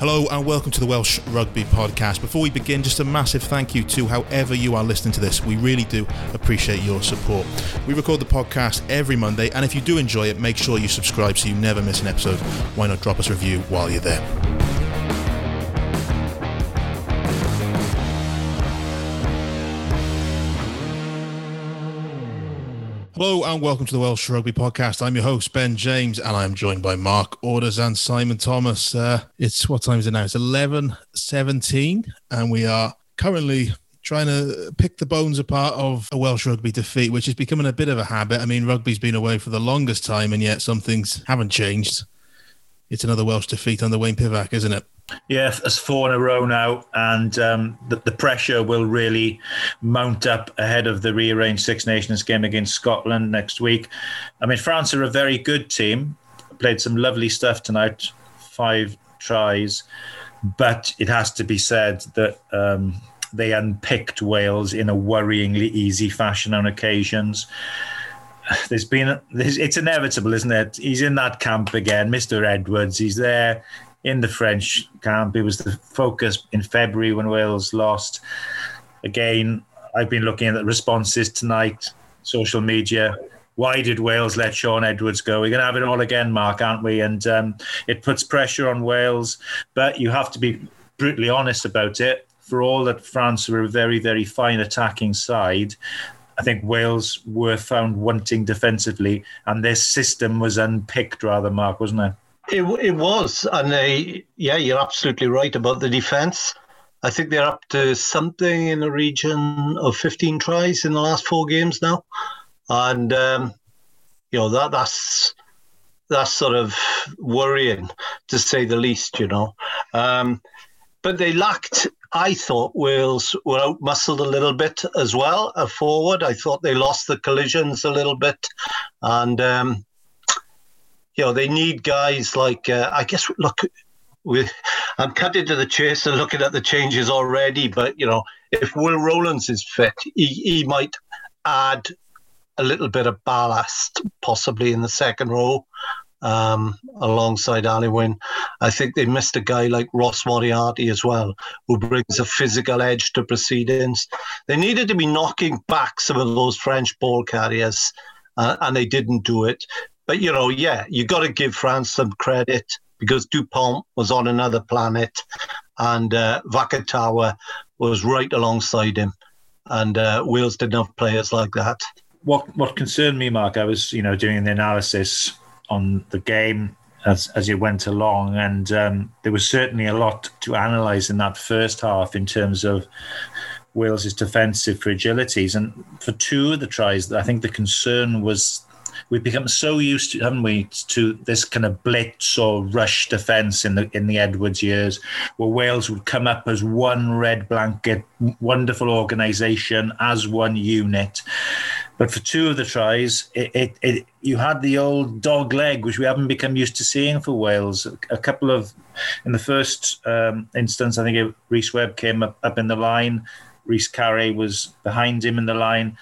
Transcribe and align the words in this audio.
Hello 0.00 0.26
and 0.30 0.46
welcome 0.46 0.70
to 0.70 0.80
the 0.80 0.86
Welsh 0.86 1.20
Rugby 1.26 1.64
Podcast. 1.64 2.22
Before 2.22 2.40
we 2.40 2.48
begin, 2.48 2.82
just 2.82 3.00
a 3.00 3.04
massive 3.04 3.42
thank 3.42 3.74
you 3.74 3.84
to 3.84 4.06
however 4.06 4.54
you 4.54 4.74
are 4.74 4.82
listening 4.82 5.12
to 5.12 5.20
this. 5.20 5.44
We 5.44 5.56
really 5.56 5.84
do 5.84 6.06
appreciate 6.32 6.82
your 6.82 7.02
support. 7.02 7.46
We 7.86 7.92
record 7.92 8.18
the 8.18 8.24
podcast 8.24 8.80
every 8.88 9.14
Monday, 9.16 9.50
and 9.50 9.62
if 9.62 9.74
you 9.74 9.82
do 9.82 9.98
enjoy 9.98 10.28
it, 10.28 10.40
make 10.40 10.56
sure 10.56 10.78
you 10.78 10.88
subscribe 10.88 11.36
so 11.36 11.50
you 11.50 11.54
never 11.54 11.82
miss 11.82 12.00
an 12.00 12.06
episode. 12.06 12.38
Why 12.76 12.86
not 12.86 13.02
drop 13.02 13.18
us 13.18 13.28
a 13.28 13.32
review 13.32 13.58
while 13.68 13.90
you're 13.90 14.00
there? 14.00 14.59
Hello 23.22 23.44
and 23.44 23.60
welcome 23.60 23.84
to 23.84 23.92
the 23.92 24.00
Welsh 24.00 24.30
Rugby 24.30 24.50
Podcast. 24.50 25.02
I'm 25.02 25.14
your 25.14 25.24
host, 25.24 25.52
Ben 25.52 25.76
James, 25.76 26.18
and 26.18 26.34
I'm 26.34 26.54
joined 26.54 26.82
by 26.82 26.96
Mark 26.96 27.36
Orders 27.42 27.78
and 27.78 27.98
Simon 27.98 28.38
Thomas. 28.38 28.94
Uh, 28.94 29.24
it's 29.38 29.68
what 29.68 29.82
time 29.82 29.98
is 29.98 30.06
it 30.06 30.12
now? 30.12 30.24
It's 30.24 30.34
11 30.34 30.96
17, 31.14 32.14
and 32.30 32.50
we 32.50 32.64
are 32.64 32.94
currently 33.18 33.74
trying 34.02 34.28
to 34.28 34.72
pick 34.78 34.96
the 34.96 35.04
bones 35.04 35.38
apart 35.38 35.74
of 35.74 36.08
a 36.12 36.16
Welsh 36.16 36.46
rugby 36.46 36.72
defeat, 36.72 37.12
which 37.12 37.28
is 37.28 37.34
becoming 37.34 37.66
a 37.66 37.74
bit 37.74 37.90
of 37.90 37.98
a 37.98 38.04
habit. 38.04 38.40
I 38.40 38.46
mean, 38.46 38.64
rugby's 38.64 38.98
been 38.98 39.14
away 39.14 39.36
for 39.36 39.50
the 39.50 39.60
longest 39.60 40.06
time, 40.06 40.32
and 40.32 40.42
yet 40.42 40.62
some 40.62 40.80
things 40.80 41.22
haven't 41.26 41.50
changed. 41.50 42.04
It's 42.90 43.04
another 43.04 43.24
Welsh 43.24 43.46
defeat 43.46 43.84
under 43.84 43.98
Wayne 43.98 44.16
Pivac, 44.16 44.52
isn't 44.52 44.72
it? 44.72 44.84
Yeah, 45.28 45.56
it's 45.64 45.78
four 45.78 46.08
in 46.08 46.14
a 46.14 46.18
row 46.18 46.44
now, 46.44 46.84
and 46.92 47.36
um, 47.38 47.78
the, 47.88 47.96
the, 47.96 48.12
pressure 48.12 48.62
will 48.62 48.84
really 48.84 49.40
mount 49.80 50.26
up 50.26 50.56
ahead 50.58 50.86
of 50.86 51.02
the 51.02 51.14
rearranged 51.14 51.62
Six 51.62 51.86
Nations 51.86 52.22
game 52.22 52.44
against 52.44 52.74
Scotland 52.74 53.30
next 53.30 53.60
week. 53.60 53.88
I 54.40 54.46
mean, 54.46 54.58
France 54.58 54.92
are 54.94 55.02
a 55.02 55.10
very 55.10 55.38
good 55.38 55.70
team, 55.70 56.16
played 56.58 56.80
some 56.80 56.96
lovely 56.96 57.28
stuff 57.28 57.62
tonight, 57.62 58.08
five 58.38 58.96
tries, 59.18 59.84
but 60.56 60.94
it 60.98 61.08
has 61.08 61.32
to 61.34 61.44
be 61.44 61.58
said 61.58 62.02
that 62.14 62.40
um, 62.52 62.94
they 63.32 63.52
unpicked 63.52 64.22
Wales 64.22 64.72
in 64.72 64.88
a 64.88 64.94
worryingly 64.94 65.70
easy 65.70 66.08
fashion 66.08 66.54
on 66.54 66.66
occasions 66.66 67.46
there's 68.68 68.84
been 68.84 69.20
there's, 69.32 69.58
it's 69.58 69.76
inevitable, 69.76 70.34
isn't 70.34 70.52
it? 70.52 70.76
He's 70.76 71.02
in 71.02 71.14
that 71.16 71.40
camp 71.40 71.74
again, 71.74 72.10
Mr. 72.10 72.44
Edwards. 72.46 72.98
He's 72.98 73.16
there 73.16 73.64
in 74.04 74.20
the 74.20 74.28
French 74.28 74.88
camp. 75.02 75.36
It 75.36 75.42
was 75.42 75.58
the 75.58 75.72
focus 75.72 76.46
in 76.52 76.62
February 76.62 77.12
when 77.12 77.28
Wales 77.28 77.72
lost. 77.72 78.20
Again, 79.04 79.62
I've 79.94 80.10
been 80.10 80.22
looking 80.22 80.48
at 80.48 80.54
the 80.54 80.64
responses 80.64 81.30
tonight, 81.30 81.90
social 82.22 82.60
media. 82.60 83.16
Why 83.56 83.82
did 83.82 83.98
Wales 83.98 84.36
let 84.36 84.54
Shaun 84.54 84.84
Edwards 84.84 85.20
go? 85.20 85.40
We're 85.40 85.50
going 85.50 85.60
to 85.60 85.66
have 85.66 85.76
it 85.76 85.82
all 85.82 86.00
again, 86.00 86.32
Mark, 86.32 86.62
aren't 86.62 86.82
we? 86.82 87.00
And 87.00 87.26
um, 87.26 87.56
it 87.86 88.02
puts 88.02 88.22
pressure 88.22 88.68
on 88.68 88.82
Wales, 88.82 89.38
but 89.74 90.00
you 90.00 90.10
have 90.10 90.30
to 90.32 90.38
be 90.38 90.66
brutally 90.96 91.28
honest 91.28 91.64
about 91.64 92.00
it. 92.00 92.26
For 92.40 92.62
all 92.62 92.84
that 92.84 93.04
France 93.04 93.48
were 93.48 93.60
a 93.60 93.68
very, 93.68 94.00
very 94.00 94.24
fine 94.24 94.60
attacking 94.60 95.14
side, 95.14 95.76
I 96.40 96.42
think 96.42 96.64
Wales 96.64 97.20
were 97.26 97.58
found 97.58 97.96
wanting 97.96 98.46
defensively, 98.46 99.22
and 99.44 99.62
their 99.62 99.74
system 99.74 100.40
was 100.40 100.56
unpicked 100.56 101.22
rather, 101.22 101.50
Mark, 101.50 101.80
wasn't 101.80 102.00
it? 102.00 102.14
It, 102.50 102.62
it 102.82 102.92
was. 102.92 103.46
And 103.52 103.70
they, 103.70 104.24
yeah, 104.36 104.56
you're 104.56 104.80
absolutely 104.80 105.26
right 105.26 105.54
about 105.54 105.80
the 105.80 105.90
defence. 105.90 106.54
I 107.02 107.10
think 107.10 107.28
they're 107.28 107.44
up 107.44 107.68
to 107.68 107.94
something 107.94 108.68
in 108.68 108.80
the 108.80 108.90
region 108.90 109.76
of 109.82 109.98
15 109.98 110.38
tries 110.38 110.86
in 110.86 110.94
the 110.94 111.02
last 111.02 111.26
four 111.26 111.44
games 111.44 111.82
now. 111.82 112.06
And, 112.70 113.12
um, 113.12 113.52
you 114.30 114.38
know, 114.38 114.48
that 114.48 114.70
that's 114.70 115.34
that's 116.08 116.32
sort 116.32 116.56
of 116.56 116.74
worrying 117.18 117.90
to 118.28 118.38
say 118.38 118.64
the 118.64 118.76
least, 118.76 119.20
you 119.20 119.28
know. 119.28 119.54
Um, 119.92 120.40
but 121.02 121.18
they 121.18 121.32
lacked, 121.32 121.86
I 122.12 122.34
thought 122.34 122.74
Wales 122.74 123.36
were 123.44 123.58
out 123.58 123.80
muscled 123.80 124.20
a 124.20 124.28
little 124.28 124.52
bit 124.52 124.82
as 124.98 125.14
well 125.14 125.52
uh, 125.56 125.66
forward. 125.66 126.22
I 126.22 126.32
thought 126.32 126.62
they 126.62 126.74
lost 126.74 127.06
the 127.06 127.18
collisions 127.18 127.84
a 127.84 127.90
little 127.90 128.16
bit. 128.16 128.46
And, 129.02 129.40
um, 129.40 129.84
you 131.14 131.24
know, 131.24 131.32
they 131.32 131.48
need 131.48 131.82
guys 131.82 132.36
like 132.36 132.68
uh, 132.68 132.90
I 132.92 133.04
guess 133.04 133.30
look. 133.38 133.60
We, 134.22 134.46
I'm 134.98 135.12
cutting 135.12 135.46
to 135.46 135.56
the 135.56 135.64
chase 135.64 136.06
and 136.06 136.18
looking 136.18 136.42
at 136.42 136.52
the 136.52 136.60
changes 136.60 137.08
already, 137.08 137.68
but 137.68 137.98
you 137.98 138.04
know, 138.04 138.22
if 138.52 138.76
Will 138.76 138.98
Rowlands 138.98 139.48
is 139.48 139.64
fit, 139.64 139.94
he, 140.14 140.26
he 140.26 140.64
might 140.64 140.94
add 141.46 141.88
a 142.58 142.62
little 142.62 142.88
bit 142.88 143.06
of 143.06 143.24
ballast, 143.24 144.02
possibly 144.20 144.72
in 144.72 144.82
the 144.82 144.88
second 144.90 145.30
row, 145.30 145.64
um, 146.22 146.76
alongside 146.96 147.64
Alun. 147.64 148.16
I 148.60 148.70
think 148.70 148.94
they 148.94 149.06
missed 149.06 149.36
a 149.36 149.40
guy 149.40 149.66
like 149.66 149.88
Ross 149.92 150.26
Moriarty 150.26 150.88
as 150.88 151.04
well, 151.04 151.34
who 151.66 151.78
brings 151.78 152.18
a 152.18 152.24
physical 152.24 152.82
edge 152.82 153.12
to 153.12 153.24
proceedings. 153.24 154.06
They 154.46 154.56
needed 154.56 154.88
to 154.88 154.94
be 154.94 155.06
knocking 155.06 155.58
back 155.68 156.00
some 156.00 156.18
of 156.18 156.28
those 156.34 156.56
French 156.56 156.98
ball 156.98 157.24
carriers, 157.24 157.92
uh, 158.36 158.56
and 158.60 158.76
they 158.76 158.86
didn't 158.86 159.24
do 159.24 159.44
it. 159.44 159.64
But 160.06 160.20
you 160.20 160.32
know, 160.32 160.48
yeah, 160.48 160.84
you 160.88 161.04
got 161.06 161.20
to 161.20 161.32
give 161.32 161.54
France 161.54 161.90
some 161.90 162.12
credit 162.12 162.70
because 162.98 163.26
Dupont 163.26 163.84
was 163.96 164.10
on 164.10 164.28
another 164.28 164.60
planet, 164.60 165.16
and 165.78 166.12
uh, 166.12 166.42
Vakatawa 166.46 167.36
was 167.78 168.04
right 168.04 168.32
alongside 168.32 168.96
him, 168.96 169.12
and 169.66 169.96
uh, 169.96 170.22
Wales 170.26 170.56
didn't 170.56 170.84
have 170.84 170.96
players 170.96 171.32
like 171.32 171.52
that. 171.52 171.80
What 172.22 172.54
what 172.56 172.76
concerned 172.76 173.18
me, 173.18 173.30
Mark, 173.30 173.56
I 173.56 173.64
was 173.64 173.92
you 173.92 174.02
know 174.02 174.16
doing 174.16 174.44
the 174.44 174.50
analysis 174.50 175.32
on 175.70 176.04
the 176.10 176.20
game 176.20 176.76
as 177.06 177.28
as 177.28 177.48
you 177.48 177.56
went 177.56 177.86
along, 177.86 178.36
and 178.36 178.72
um, 178.72 179.12
there 179.22 179.32
was 179.32 179.48
certainly 179.48 179.86
a 179.86 179.94
lot 179.94 180.28
to 180.40 180.54
analyse 180.54 181.08
in 181.08 181.16
that 181.18 181.36
first 181.38 181.80
half 181.80 182.14
in 182.14 182.26
terms 182.26 182.64
of 182.64 182.86
Wales's 183.74 184.14
defensive 184.14 184.80
fragilities, 184.80 185.54
and 185.54 185.84
for 186.00 186.12
two 186.12 186.52
of 186.52 186.60
the 186.60 186.66
tries, 186.66 187.10
I 187.12 187.22
think 187.22 187.42
the 187.42 187.48
concern 187.48 188.20
was 188.20 188.66
we've 189.08 189.22
become 189.22 189.48
so 189.48 189.78
used 189.78 190.12
to, 190.12 190.20
haven't 190.20 190.42
we, 190.42 190.64
to 190.88 191.14
this 191.24 191.44
kind 191.44 191.64
of 191.64 191.82
blitz 191.82 192.36
or 192.36 192.64
rush 192.66 193.08
defence 193.08 193.64
in 193.64 193.74
the 193.74 193.90
in 193.92 194.06
the 194.06 194.18
Edwards 194.18 194.62
years, 194.62 195.00
where 195.36 195.48
Wales 195.48 195.88
would 195.88 196.04
come 196.04 196.26
up 196.26 196.46
as 196.46 196.62
one 196.62 197.14
red 197.14 197.48
blanket, 197.48 198.04
wonderful 198.40 198.90
organisation 198.90 199.92
as 200.00 200.28
one 200.28 200.56
unit. 200.56 201.22
But 202.00 202.10
for 202.10 202.20
two 202.20 202.48
of 202.48 202.56
the 202.56 202.64
tries, 202.64 203.28
it, 203.34 203.50
it, 203.54 203.76
it, 203.82 204.06
you 204.22 204.38
had 204.38 204.62
the 204.62 204.78
old 204.78 205.20
dog 205.20 205.52
leg, 205.52 205.84
which 205.84 205.98
we 205.98 206.06
haven't 206.06 206.28
become 206.28 206.56
used 206.56 206.74
to 206.76 206.84
seeing 206.84 207.20
for 207.20 207.32
Wales. 207.32 207.86
A 208.08 208.16
couple 208.16 208.50
of, 208.50 208.72
in 209.26 209.32
the 209.32 209.38
first 209.38 210.00
um, 210.06 210.48
instance, 210.56 210.96
I 210.96 211.04
think 211.04 211.36
Rhys 211.50 211.74
Webb 211.74 211.98
came 211.98 212.22
up, 212.22 212.38
up 212.42 212.58
in 212.58 212.68
the 212.68 212.74
line. 212.74 213.26
Rhys 213.66 213.86
Carré 213.86 214.34
was 214.34 214.72
behind 214.82 215.22
him 215.22 215.36
in 215.36 215.44
the 215.44 215.52
line. 215.52 215.98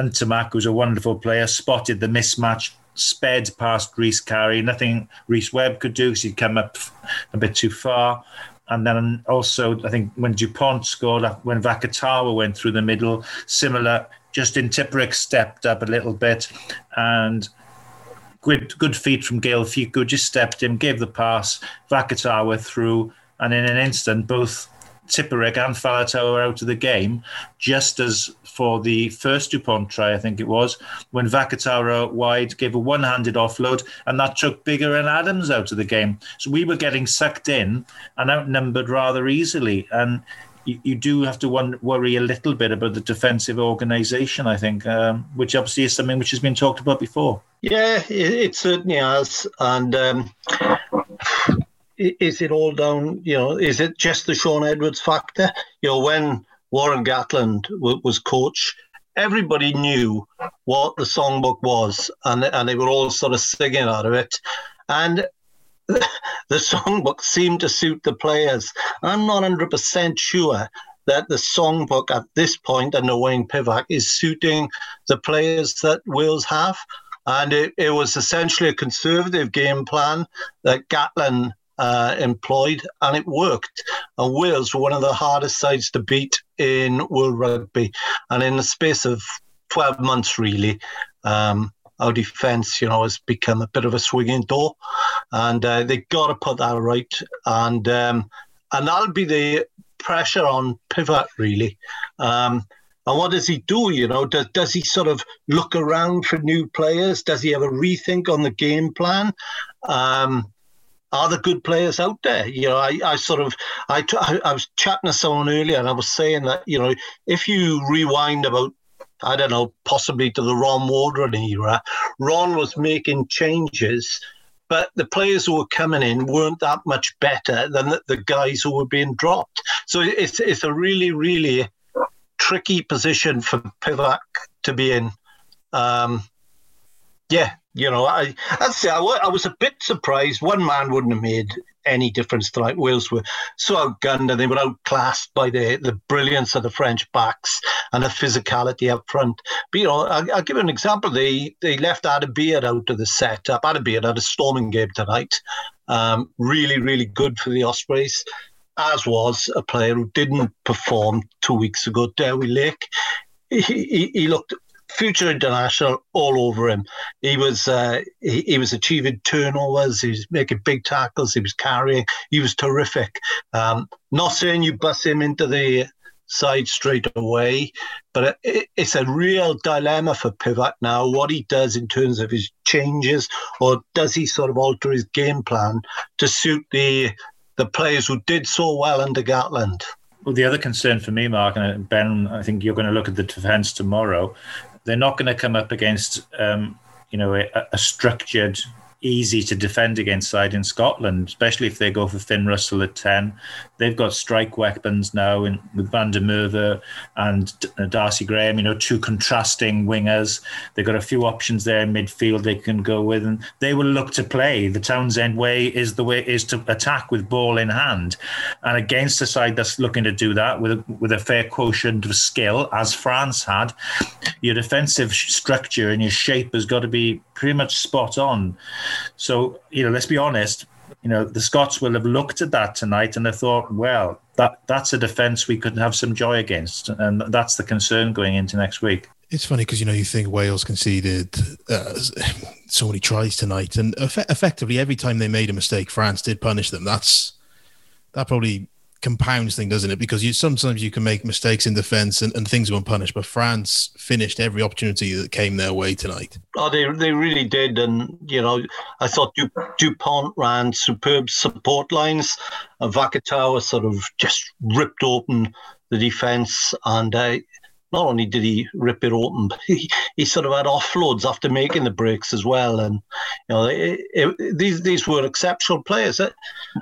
Ntamack, 0.00 0.54
who's 0.54 0.64
a 0.64 0.72
wonderful 0.72 1.16
player, 1.16 1.46
spotted 1.46 2.00
the 2.00 2.06
mismatch, 2.06 2.70
sped 2.94 3.50
past 3.58 3.92
Rhys 3.98 4.24
Carré. 4.24 4.64
Nothing 4.64 5.10
Rhys 5.28 5.52
Webb 5.52 5.78
could 5.78 5.92
do 5.92 6.08
because 6.08 6.22
he'd 6.22 6.38
come 6.38 6.56
up 6.56 6.78
a 7.34 7.36
bit 7.36 7.54
too 7.54 7.68
far. 7.68 8.24
And 8.68 8.86
then 8.86 9.22
also, 9.28 9.78
I 9.84 9.90
think 9.90 10.10
when 10.16 10.32
Dupont 10.32 10.86
scored, 10.86 11.24
when 11.42 11.60
Vakatawa 11.60 12.34
went 12.34 12.56
through 12.56 12.72
the 12.72 12.80
middle, 12.80 13.26
similar. 13.44 14.06
Justin 14.34 14.68
Tipuric 14.68 15.14
stepped 15.14 15.64
up 15.64 15.82
a 15.82 15.86
little 15.86 16.12
bit, 16.12 16.50
and 16.96 17.48
good 18.42 18.76
good 18.78 18.96
feet 18.96 19.24
from 19.24 19.40
Gaël 19.40 19.64
Fickou 19.64 20.04
just 20.04 20.26
stepped 20.26 20.62
in, 20.62 20.76
gave 20.76 20.98
the 20.98 21.06
pass. 21.06 21.60
Vakatawa 21.90 22.60
through, 22.60 23.12
and 23.38 23.54
in 23.54 23.64
an 23.64 23.78
instant, 23.78 24.26
both 24.26 24.68
Tipuric 25.06 25.56
and 25.56 25.74
Faletau 25.74 26.32
were 26.32 26.42
out 26.42 26.62
of 26.62 26.66
the 26.66 26.74
game, 26.74 27.22
just 27.58 28.00
as 28.00 28.34
for 28.42 28.80
the 28.80 29.10
first 29.10 29.50
Dupont 29.50 29.88
try, 29.90 30.14
I 30.14 30.18
think 30.18 30.40
it 30.40 30.48
was, 30.48 30.78
when 31.10 31.26
Vakatawa 31.26 32.10
wide 32.10 32.56
gave 32.56 32.74
a 32.74 32.78
one 32.78 33.02
handed 33.02 33.34
offload, 33.34 33.84
and 34.06 34.18
that 34.18 34.36
took 34.36 34.64
Biggar 34.64 34.98
and 34.98 35.08
Adams 35.08 35.50
out 35.50 35.70
of 35.70 35.78
the 35.78 35.84
game. 35.84 36.18
So 36.38 36.50
we 36.50 36.64
were 36.64 36.76
getting 36.76 37.06
sucked 37.06 37.48
in 37.48 37.84
and 38.16 38.30
outnumbered 38.30 38.88
rather 38.88 39.28
easily. 39.28 39.86
And 39.92 40.22
you, 40.64 40.80
you 40.82 40.94
do 40.94 41.22
have 41.22 41.38
to 41.40 41.48
worry 41.48 42.16
a 42.16 42.20
little 42.20 42.54
bit 42.54 42.72
about 42.72 42.94
the 42.94 43.00
defensive 43.00 43.58
organisation, 43.58 44.46
I 44.46 44.56
think, 44.56 44.86
um, 44.86 45.26
which 45.34 45.54
obviously 45.54 45.84
is 45.84 45.94
something 45.94 46.18
which 46.18 46.30
has 46.30 46.40
been 46.40 46.54
talked 46.54 46.80
about 46.80 47.00
before. 47.00 47.40
Yeah, 47.60 48.02
it, 48.08 48.10
it 48.10 48.56
certainly 48.56 48.96
has. 48.96 49.46
And. 49.60 49.94
Um 49.94 50.34
is 51.96 52.42
it 52.42 52.50
all 52.50 52.72
down? 52.72 53.20
You 53.22 53.34
know, 53.34 53.56
is 53.56 53.78
it 53.78 53.96
just 53.96 54.26
the 54.26 54.34
Shaun 54.34 54.64
Edwards 54.64 55.00
factor? 55.00 55.48
You 55.80 55.90
know, 55.90 56.00
when 56.00 56.44
Warren 56.72 57.04
Gatland 57.04 57.68
w- 57.68 58.00
was 58.02 58.18
coach, 58.18 58.74
everybody 59.16 59.72
knew 59.72 60.26
what 60.64 60.96
the 60.96 61.04
songbook 61.04 61.62
was, 61.62 62.10
and 62.24 62.42
and 62.44 62.68
they 62.68 62.74
were 62.74 62.88
all 62.88 63.10
sort 63.10 63.32
of 63.32 63.40
singing 63.40 63.82
out 63.82 64.06
of 64.06 64.12
it, 64.12 64.40
and. 64.88 65.26
The 66.50 66.56
songbook 66.56 67.22
seemed 67.22 67.60
to 67.60 67.70
suit 67.70 68.02
the 68.02 68.12
players. 68.12 68.70
I'm 69.02 69.26
not 69.26 69.42
100% 69.44 70.18
sure 70.18 70.68
that 71.06 71.28
the 71.28 71.36
songbook 71.36 72.10
at 72.10 72.24
this 72.34 72.56
point 72.56 72.94
under 72.94 73.16
Wayne 73.16 73.46
Pivac 73.48 73.86
is 73.88 74.12
suiting 74.12 74.68
the 75.08 75.16
players 75.16 75.74
that 75.76 76.02
Wales 76.06 76.44
have. 76.44 76.76
And 77.26 77.52
it, 77.52 77.72
it 77.78 77.90
was 77.90 78.16
essentially 78.16 78.68
a 78.68 78.74
conservative 78.74 79.52
game 79.52 79.84
plan 79.86 80.26
that 80.64 80.88
Gatland 80.88 81.52
uh, 81.78 82.14
employed, 82.18 82.82
and 83.00 83.16
it 83.16 83.26
worked. 83.26 83.82
And 84.18 84.34
Wales 84.34 84.74
were 84.74 84.80
one 84.80 84.92
of 84.92 85.00
the 85.00 85.12
hardest 85.12 85.58
sides 85.58 85.90
to 85.92 86.00
beat 86.00 86.42
in 86.58 87.06
World 87.08 87.38
Rugby, 87.38 87.92
and 88.30 88.42
in 88.42 88.56
the 88.56 88.62
space 88.62 89.04
of 89.06 89.22
12 89.70 90.00
months, 90.00 90.38
really. 90.38 90.80
Um, 91.24 91.72
our 92.00 92.12
defence, 92.12 92.80
you 92.80 92.88
know, 92.88 93.02
has 93.02 93.18
become 93.18 93.62
a 93.62 93.68
bit 93.68 93.84
of 93.84 93.94
a 93.94 93.98
swinging 93.98 94.42
door, 94.42 94.76
and 95.32 95.64
uh, 95.64 95.84
they 95.84 95.98
got 96.08 96.28
to 96.28 96.34
put 96.34 96.58
that 96.58 96.76
right. 96.76 97.12
And 97.46 97.86
um, 97.88 98.30
and 98.72 98.88
that'll 98.88 99.12
be 99.12 99.24
the 99.24 99.66
pressure 99.98 100.46
on 100.46 100.78
Pivac 100.90 101.26
really. 101.38 101.78
Um, 102.18 102.66
and 103.06 103.18
what 103.18 103.32
does 103.32 103.46
he 103.46 103.58
do? 103.58 103.92
You 103.92 104.08
know, 104.08 104.24
does 104.24 104.48
does 104.48 104.72
he 104.72 104.80
sort 104.80 105.08
of 105.08 105.22
look 105.48 105.76
around 105.76 106.26
for 106.26 106.38
new 106.38 106.66
players? 106.66 107.22
Does 107.22 107.42
he 107.42 107.52
have 107.52 107.62
a 107.62 107.68
rethink 107.68 108.28
on 108.28 108.42
the 108.42 108.50
game 108.50 108.92
plan? 108.94 109.32
Um, 109.86 110.52
are 111.14 111.28
the 111.28 111.38
good 111.38 111.62
players 111.62 112.00
out 112.00 112.18
there? 112.24 112.48
You 112.48 112.68
know, 112.68 112.76
I, 112.76 112.98
I 113.04 113.16
sort 113.16 113.40
of, 113.40 113.54
I, 113.88 114.04
I 114.44 114.52
was 114.52 114.66
chatting 114.76 115.06
to 115.06 115.12
someone 115.12 115.48
earlier 115.48 115.78
and 115.78 115.88
I 115.88 115.92
was 115.92 116.08
saying 116.08 116.42
that, 116.42 116.64
you 116.66 116.76
know, 116.76 116.92
if 117.24 117.46
you 117.46 117.86
rewind 117.88 118.44
about 118.44 118.74
I 119.24 119.36
don't 119.36 119.50
know, 119.50 119.72
possibly 119.84 120.30
to 120.32 120.42
the 120.42 120.54
Ron 120.54 120.88
Waldron 120.88 121.34
era. 121.34 121.82
Ron 122.18 122.56
was 122.56 122.76
making 122.76 123.28
changes, 123.28 124.20
but 124.68 124.90
the 124.94 125.06
players 125.06 125.46
who 125.46 125.56
were 125.56 125.66
coming 125.66 126.02
in 126.02 126.26
weren't 126.26 126.60
that 126.60 126.80
much 126.86 127.16
better 127.20 127.68
than 127.68 127.88
the, 127.90 128.02
the 128.06 128.16
guys 128.16 128.60
who 128.60 128.74
were 128.74 128.86
being 128.86 129.14
dropped. 129.14 129.62
So 129.86 130.00
it's 130.00 130.40
it's 130.40 130.64
a 130.64 130.72
really 130.72 131.12
really 131.12 131.68
tricky 132.38 132.82
position 132.82 133.40
for 133.40 133.58
Pivac 133.80 134.18
to 134.64 134.72
be 134.74 134.92
in. 134.92 135.10
Um, 135.72 136.22
yeah, 137.30 137.54
you 137.74 137.90
know, 137.90 138.06
I 138.06 138.34
I'd 138.60 138.72
say 138.72 138.88
I, 138.88 138.98
I 138.98 139.28
was 139.28 139.46
a 139.46 139.56
bit 139.58 139.74
surprised. 139.80 140.40
One 140.40 140.64
man 140.64 140.90
wouldn't 140.92 141.12
have 141.12 141.22
made 141.22 141.50
any 141.86 142.10
difference 142.10 142.50
tonight. 142.50 142.76
Wales 142.76 143.10
were 143.10 143.22
so 143.56 143.76
outgunned 143.76 144.30
and 144.30 144.40
they 144.40 144.46
were 144.46 144.58
outclassed 144.58 145.34
by 145.34 145.50
the, 145.50 145.76
the 145.76 145.92
brilliance 146.08 146.54
of 146.54 146.62
the 146.62 146.70
French 146.70 147.10
backs 147.12 147.60
and 147.92 148.02
the 148.02 148.08
physicality 148.08 148.90
up 148.90 149.04
front. 149.08 149.40
But, 149.70 149.80
you 149.80 149.86
know, 149.86 150.06
I'll, 150.06 150.32
I'll 150.32 150.42
give 150.42 150.56
you 150.56 150.62
an 150.62 150.68
example. 150.68 151.10
They 151.10 151.56
they 151.60 151.76
left 151.76 152.06
Adam 152.06 152.32
Beard 152.32 152.64
out 152.64 152.88
of 152.88 152.98
the 152.98 153.06
setup. 153.06 153.64
Adam 153.64 153.82
Beard 153.82 154.04
had 154.04 154.18
a 154.18 154.22
storming 154.22 154.70
game 154.70 154.90
tonight. 154.94 155.34
Um, 155.88 156.30
really, 156.38 156.78
really 156.80 157.04
good 157.06 157.38
for 157.38 157.50
the 157.50 157.64
Ospreys, 157.64 158.24
as 158.78 159.06
was 159.06 159.50
a 159.54 159.62
player 159.62 159.94
who 159.94 160.10
didn't 160.14 160.52
perform 160.64 161.22
two 161.42 161.54
weeks 161.54 161.86
ago, 161.86 162.08
Dewi 162.16 162.46
Lake. 162.46 162.88
He, 163.50 163.60
he, 163.60 164.10
he 164.14 164.28
looked 164.28 164.54
future 164.94 165.30
international 165.30 166.04
all 166.12 166.48
over 166.48 166.68
him. 166.68 166.84
He 167.20 167.36
was 167.36 167.68
uh, 167.68 168.02
he, 168.20 168.42
he, 168.42 168.58
was 168.58 168.72
achieving 168.72 169.20
turnovers. 169.24 170.00
He 170.00 170.10
was 170.10 170.26
making 170.30 170.60
big 170.64 170.84
tackles. 170.84 171.34
He 171.34 171.40
was 171.40 171.52
carrying. 171.52 172.06
He 172.30 172.40
was 172.40 172.54
terrific. 172.54 173.18
Um, 173.52 173.88
not 174.10 174.28
saying 174.28 174.62
you 174.62 174.76
bust 174.76 175.04
him 175.04 175.22
into 175.22 175.46
the 175.46 175.86
side 176.26 176.68
straight 176.68 177.06
away, 177.16 177.72
but 178.12 178.38
it, 178.42 178.68
it's 178.76 178.94
a 178.94 179.04
real 179.04 179.54
dilemma 179.62 180.14
for 180.14 180.30
Pivac 180.30 180.72
now. 180.80 181.08
What 181.08 181.30
he 181.30 181.44
does 181.48 181.76
in 181.76 181.88
terms 181.88 182.20
of 182.20 182.30
his 182.30 182.50
changes, 182.64 183.28
or 183.60 183.82
does 183.94 184.14
he 184.14 184.26
sort 184.26 184.50
of 184.50 184.56
alter 184.56 184.90
his 184.90 185.04
game 185.04 185.42
plan 185.42 185.80
to 186.18 186.28
suit 186.28 186.64
the 186.70 187.10
the 187.56 187.66
players 187.66 188.06
who 188.06 188.20
did 188.22 188.46
so 188.46 188.76
well 188.76 189.00
under 189.00 189.22
Gatland? 189.22 189.82
Well, 190.24 190.34
the 190.34 190.44
other 190.44 190.58
concern 190.58 191.00
for 191.00 191.10
me, 191.10 191.28
Mark, 191.28 191.56
and 191.56 191.86
Ben, 191.86 192.26
I 192.28 192.42
think 192.42 192.64
you're 192.64 192.74
going 192.74 192.86
to 192.86 192.92
look 192.92 193.08
at 193.08 193.14
the 193.14 193.22
defence 193.22 193.72
tomorrow 193.74 194.34
they're 194.84 194.96
not 194.96 195.16
going 195.16 195.26
to 195.26 195.34
come 195.34 195.56
up 195.56 195.72
against 195.72 196.26
um, 196.38 196.78
you 197.10 197.18
know 197.18 197.34
a, 197.34 197.46
a 197.72 197.78
structured 197.78 198.58
easy 199.04 199.42
to 199.42 199.54
defend 199.54 199.98
against 199.98 200.30
side 200.30 200.54
in 200.54 200.64
Scotland, 200.64 201.28
especially 201.28 201.66
if 201.66 201.78
they 201.78 201.90
go 201.90 202.08
for 202.08 202.18
Finn 202.18 202.46
Russell 202.46 202.82
at 202.82 202.94
10. 202.94 203.34
They've 203.78 203.96
got 203.96 204.12
strike 204.12 204.56
weapons 204.56 205.14
now 205.14 205.44
in, 205.44 205.58
with 205.74 205.90
Van 205.90 206.10
der 206.10 206.20
Merwe 206.20 206.80
and 207.16 207.52
uh, 207.78 207.86
Darcy 207.86 208.24
Graham, 208.24 208.58
you 208.58 208.62
know, 208.62 208.76
two 208.76 208.98
contrasting 208.98 209.86
wingers. 209.86 210.40
They've 210.74 210.86
got 210.86 210.94
a 210.94 211.00
few 211.00 211.24
options 211.24 211.64
there 211.64 211.80
in 211.80 211.92
midfield 211.92 212.42
they 212.42 212.54
can 212.54 212.82
go 212.82 213.02
with, 213.02 213.26
and 213.26 213.44
they 213.58 213.74
will 213.74 213.86
look 213.86 214.12
to 214.12 214.24
play. 214.24 214.68
The 214.68 214.80
Townsend 214.80 215.36
way 215.36 215.66
is 215.66 215.94
the 215.94 216.04
way 216.04 216.24
is 216.26 216.44
to 216.44 216.62
attack 216.68 217.10
with 217.10 217.28
ball 217.28 217.58
in 217.58 217.68
hand. 217.68 218.16
And 218.62 218.76
against 218.76 219.20
a 219.20 219.26
side 219.26 219.56
that's 219.56 219.78
looking 219.78 220.04
to 220.04 220.12
do 220.12 220.34
that 220.34 220.60
with 220.60 220.84
with 221.00 221.12
a 221.12 221.18
fair 221.18 221.48
quotient 221.48 222.04
of 222.04 222.14
skill, 222.14 222.68
as 222.72 222.94
France 222.94 223.44
had, 223.44 223.72
your 224.40 224.54
defensive 224.54 225.12
structure 225.12 225.90
and 225.90 226.00
your 226.00 226.10
shape 226.10 226.54
has 226.54 226.66
got 226.66 226.80
to 226.80 226.88
be 226.88 227.20
pretty 227.34 227.54
much 227.54 227.78
spot 227.78 228.18
on. 228.18 228.56
So, 229.16 229.60
you 229.70 229.82
know, 229.82 229.90
let's 229.90 230.06
be 230.06 230.16
honest, 230.16 230.66
you 231.02 231.10
know, 231.10 231.24
the 231.24 231.40
Scots 231.40 231.80
will 231.80 231.92
have 231.92 232.04
looked 232.04 232.40
at 232.40 232.50
that 232.52 232.74
tonight 232.74 233.16
and 233.16 233.26
they 233.26 233.32
thought, 233.32 233.72
well, 233.72 234.20
that 234.36 234.60
that's 234.66 234.92
a 234.92 234.98
defence 234.98 235.46
we 235.46 235.58
could 235.58 235.76
have 235.78 235.94
some 235.94 236.14
joy 236.14 236.38
against. 236.38 236.88
And 236.88 237.22
that's 237.28 237.56
the 237.56 237.62
concern 237.62 238.12
going 238.12 238.34
into 238.34 238.56
next 238.56 238.82
week. 238.82 239.08
It's 239.30 239.46
funny 239.46 239.62
because, 239.64 239.80
you 239.80 239.86
know, 239.86 239.92
you 239.92 240.04
think 240.04 240.28
Wales 240.28 240.64
conceded 240.64 241.36
uh, 241.68 241.94
so 242.66 242.86
many 242.86 243.00
tries 243.00 243.36
tonight. 243.36 243.76
And 243.76 243.98
eff- 243.98 244.30
effectively, 244.30 244.78
every 244.78 244.96
time 244.96 245.18
they 245.18 245.28
made 245.28 245.50
a 245.50 245.54
mistake, 245.54 245.90
France 245.90 246.22
did 246.22 246.40
punish 246.40 246.70
them. 246.70 246.84
That's 246.84 247.32
that 248.12 248.28
probably 248.28 248.68
compounds 249.02 249.56
thing, 249.56 249.68
doesn't 249.68 249.90
it? 249.90 249.98
Because 249.98 250.24
you 250.24 250.32
sometimes 250.32 250.82
you 250.82 250.90
can 250.90 251.02
make 251.02 251.24
mistakes 251.24 251.66
in 251.66 251.74
defence 251.74 252.22
and, 252.22 252.34
and 252.34 252.48
things 252.48 252.70
won't 252.70 252.86
punish, 252.86 253.12
but 253.12 253.24
France 253.24 253.90
finished 253.98 254.40
every 254.40 254.62
opportunity 254.62 255.12
that 255.14 255.30
came 255.30 255.56
their 255.56 255.72
way 255.72 255.94
tonight. 255.94 256.38
Oh, 256.56 256.70
they 256.70 256.90
they 256.92 257.12
really 257.12 257.44
did, 257.44 257.78
and 257.78 258.18
you 258.26 258.40
know, 258.40 258.62
I 259.00 259.08
thought 259.08 259.36
Dupont 259.78 260.34
ran 260.36 260.72
superb 260.72 261.30
support 261.30 261.92
lines. 261.92 262.36
And 262.80 262.92
Vakatawa 262.92 263.62
sort 263.62 263.84
of 263.84 264.04
just 264.18 264.52
ripped 264.60 265.02
open 265.02 265.54
the 265.90 265.98
defence, 265.98 266.74
and 266.84 267.14
uh, 267.14 267.38
not 267.94 268.06
only 268.06 268.26
did 268.26 268.42
he 268.42 268.68
rip 268.74 269.04
it 269.04 269.12
open, 269.12 269.48
but 269.48 269.60
he, 269.66 269.88
he 270.16 270.24
sort 270.24 270.46
of 270.46 270.52
had 270.52 270.66
offloads 270.66 271.24
after 271.24 271.48
making 271.48 271.84
the 271.84 271.90
breaks 271.90 272.34
as 272.34 272.44
well. 272.44 272.80
And 272.80 273.00
you 273.48 273.54
know, 273.54 273.64
it, 273.66 274.00
it, 274.12 274.58
these 274.58 274.82
these 274.82 275.06
were 275.06 275.24
exceptional 275.24 275.82
players. 275.82 276.20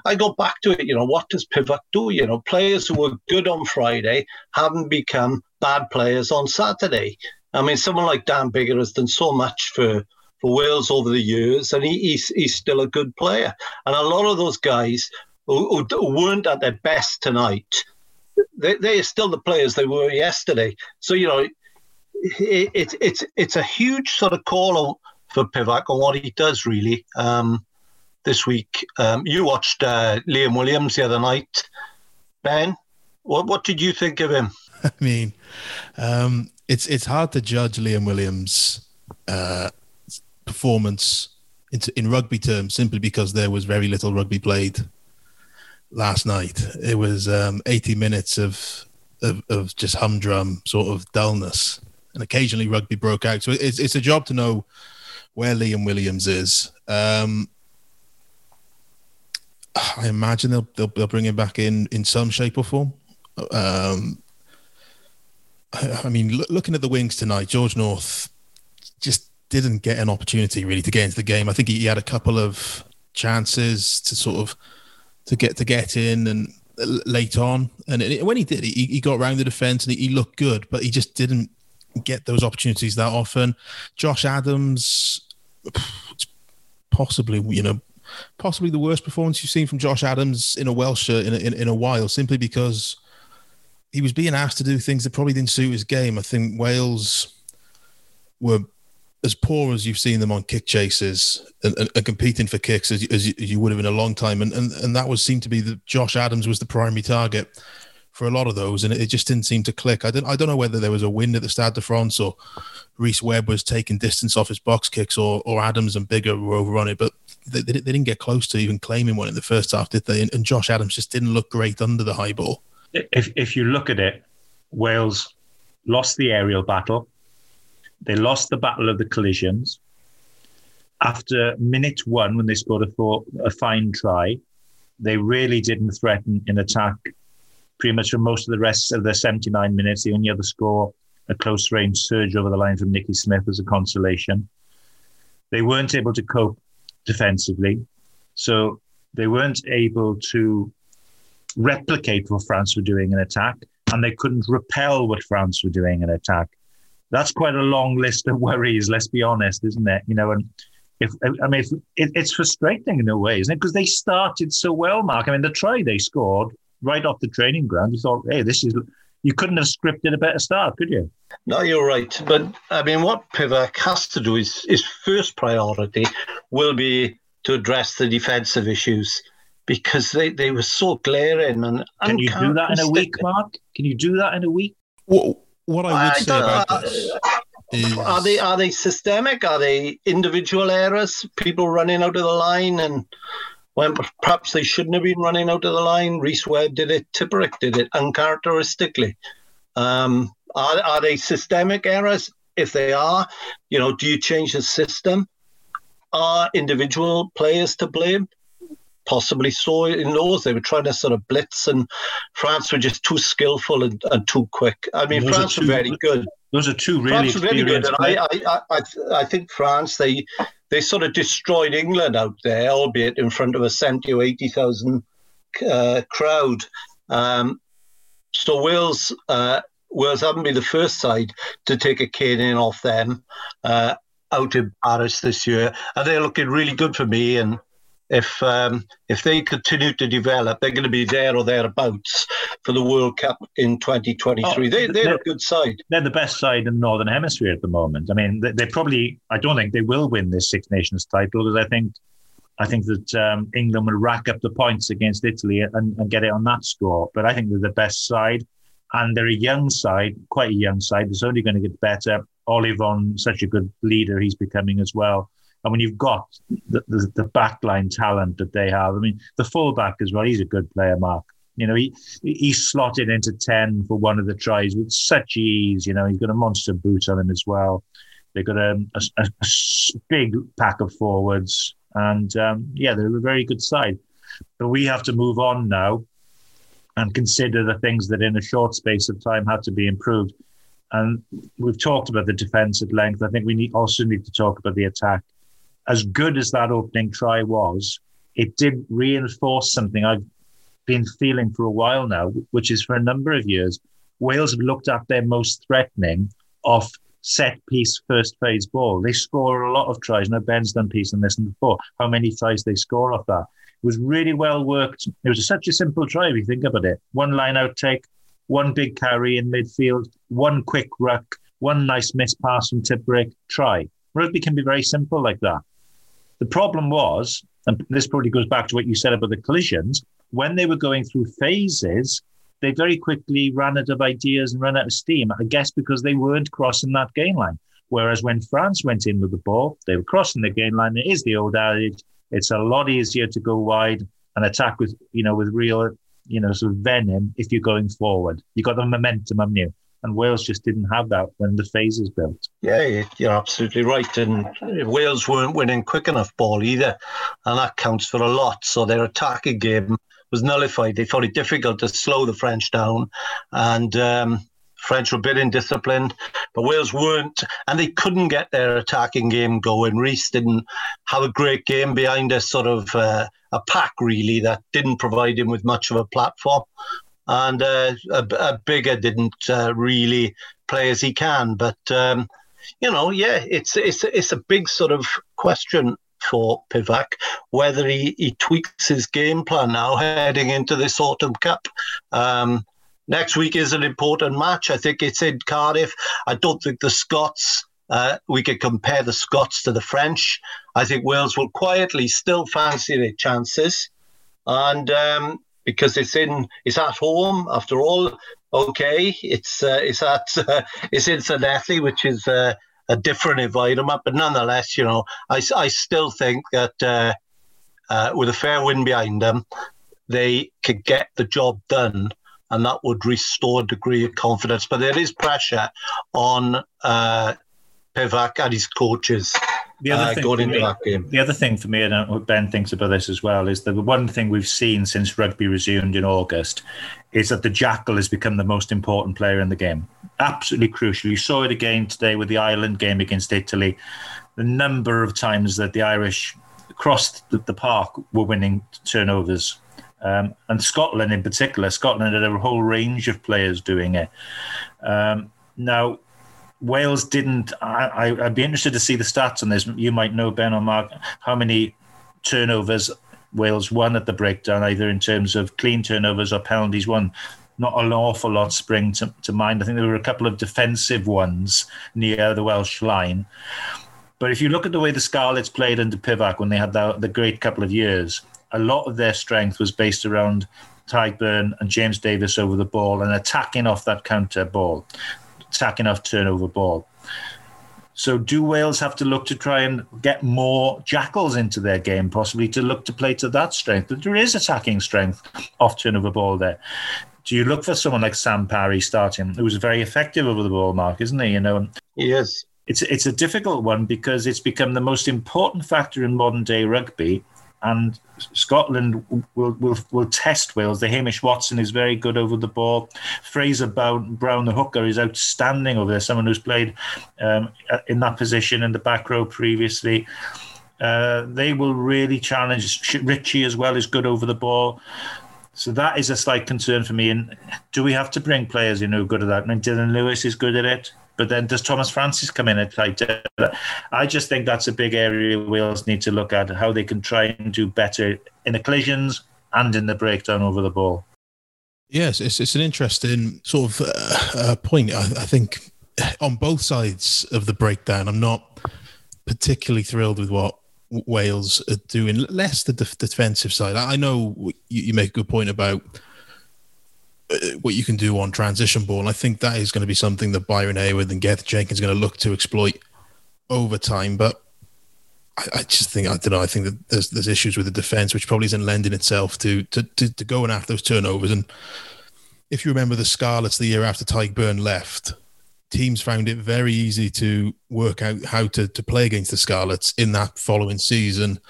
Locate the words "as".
99.24-99.34, 99.72-99.86, 102.90-103.06, 103.08-103.40, 264.80-264.94, 270.00-270.12, 277.30-277.44, 295.88-296.04, 296.38-296.50, 380.90-381.00, 433.08-433.22, 523.44-523.56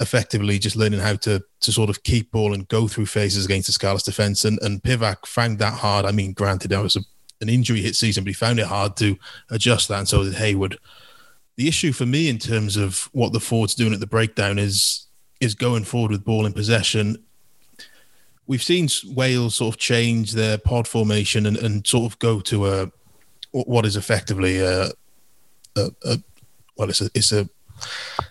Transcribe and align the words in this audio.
effectively 0.00 0.58
just 0.58 0.76
learning 0.76 1.00
how 1.00 1.16
to 1.16 1.42
to 1.60 1.72
sort 1.72 1.90
of 1.90 2.02
keep 2.02 2.30
ball 2.30 2.54
and 2.54 2.68
go 2.68 2.86
through 2.86 3.06
phases 3.06 3.44
against 3.44 3.66
the 3.66 3.72
Scarlets 3.72 4.04
defence. 4.04 4.44
And, 4.44 4.58
and 4.62 4.82
Pivac 4.82 5.26
found 5.26 5.58
that 5.58 5.74
hard. 5.74 6.04
I 6.04 6.12
mean, 6.12 6.32
granted, 6.32 6.68
that 6.68 6.82
was 6.82 6.96
a, 6.96 7.00
an 7.40 7.48
injury 7.48 7.80
hit 7.80 7.96
season, 7.96 8.22
but 8.22 8.28
he 8.28 8.34
found 8.34 8.60
it 8.60 8.66
hard 8.66 8.96
to 8.98 9.18
adjust 9.50 9.88
that. 9.88 9.98
And 9.98 10.08
so 10.08 10.22
did 10.22 10.34
Hayward. 10.34 10.78
The 11.56 11.66
issue 11.66 11.92
for 11.92 12.06
me 12.06 12.28
in 12.28 12.38
terms 12.38 12.76
of 12.76 13.08
what 13.12 13.32
the 13.32 13.40
forwards 13.40 13.74
doing 13.74 13.92
at 13.92 14.00
the 14.00 14.06
breakdown 14.06 14.58
is 14.58 15.06
is 15.40 15.54
going 15.54 15.84
forward 15.84 16.12
with 16.12 16.24
ball 16.24 16.46
in 16.46 16.52
possession. 16.52 17.24
We've 18.46 18.62
seen 18.62 18.88
Wales 19.04 19.56
sort 19.56 19.74
of 19.74 19.80
change 19.80 20.32
their 20.32 20.58
pod 20.58 20.88
formation 20.88 21.44
and, 21.44 21.56
and 21.56 21.86
sort 21.86 22.10
of 22.10 22.18
go 22.18 22.40
to 22.40 22.66
a 22.66 22.92
what 23.52 23.86
is 23.86 23.96
effectively 23.96 24.60
a, 24.60 24.90
a, 25.76 25.90
a 26.04 26.18
well, 26.76 26.88
it's 26.88 27.00
a 27.00 27.10
it's 27.14 27.32
a 27.32 27.48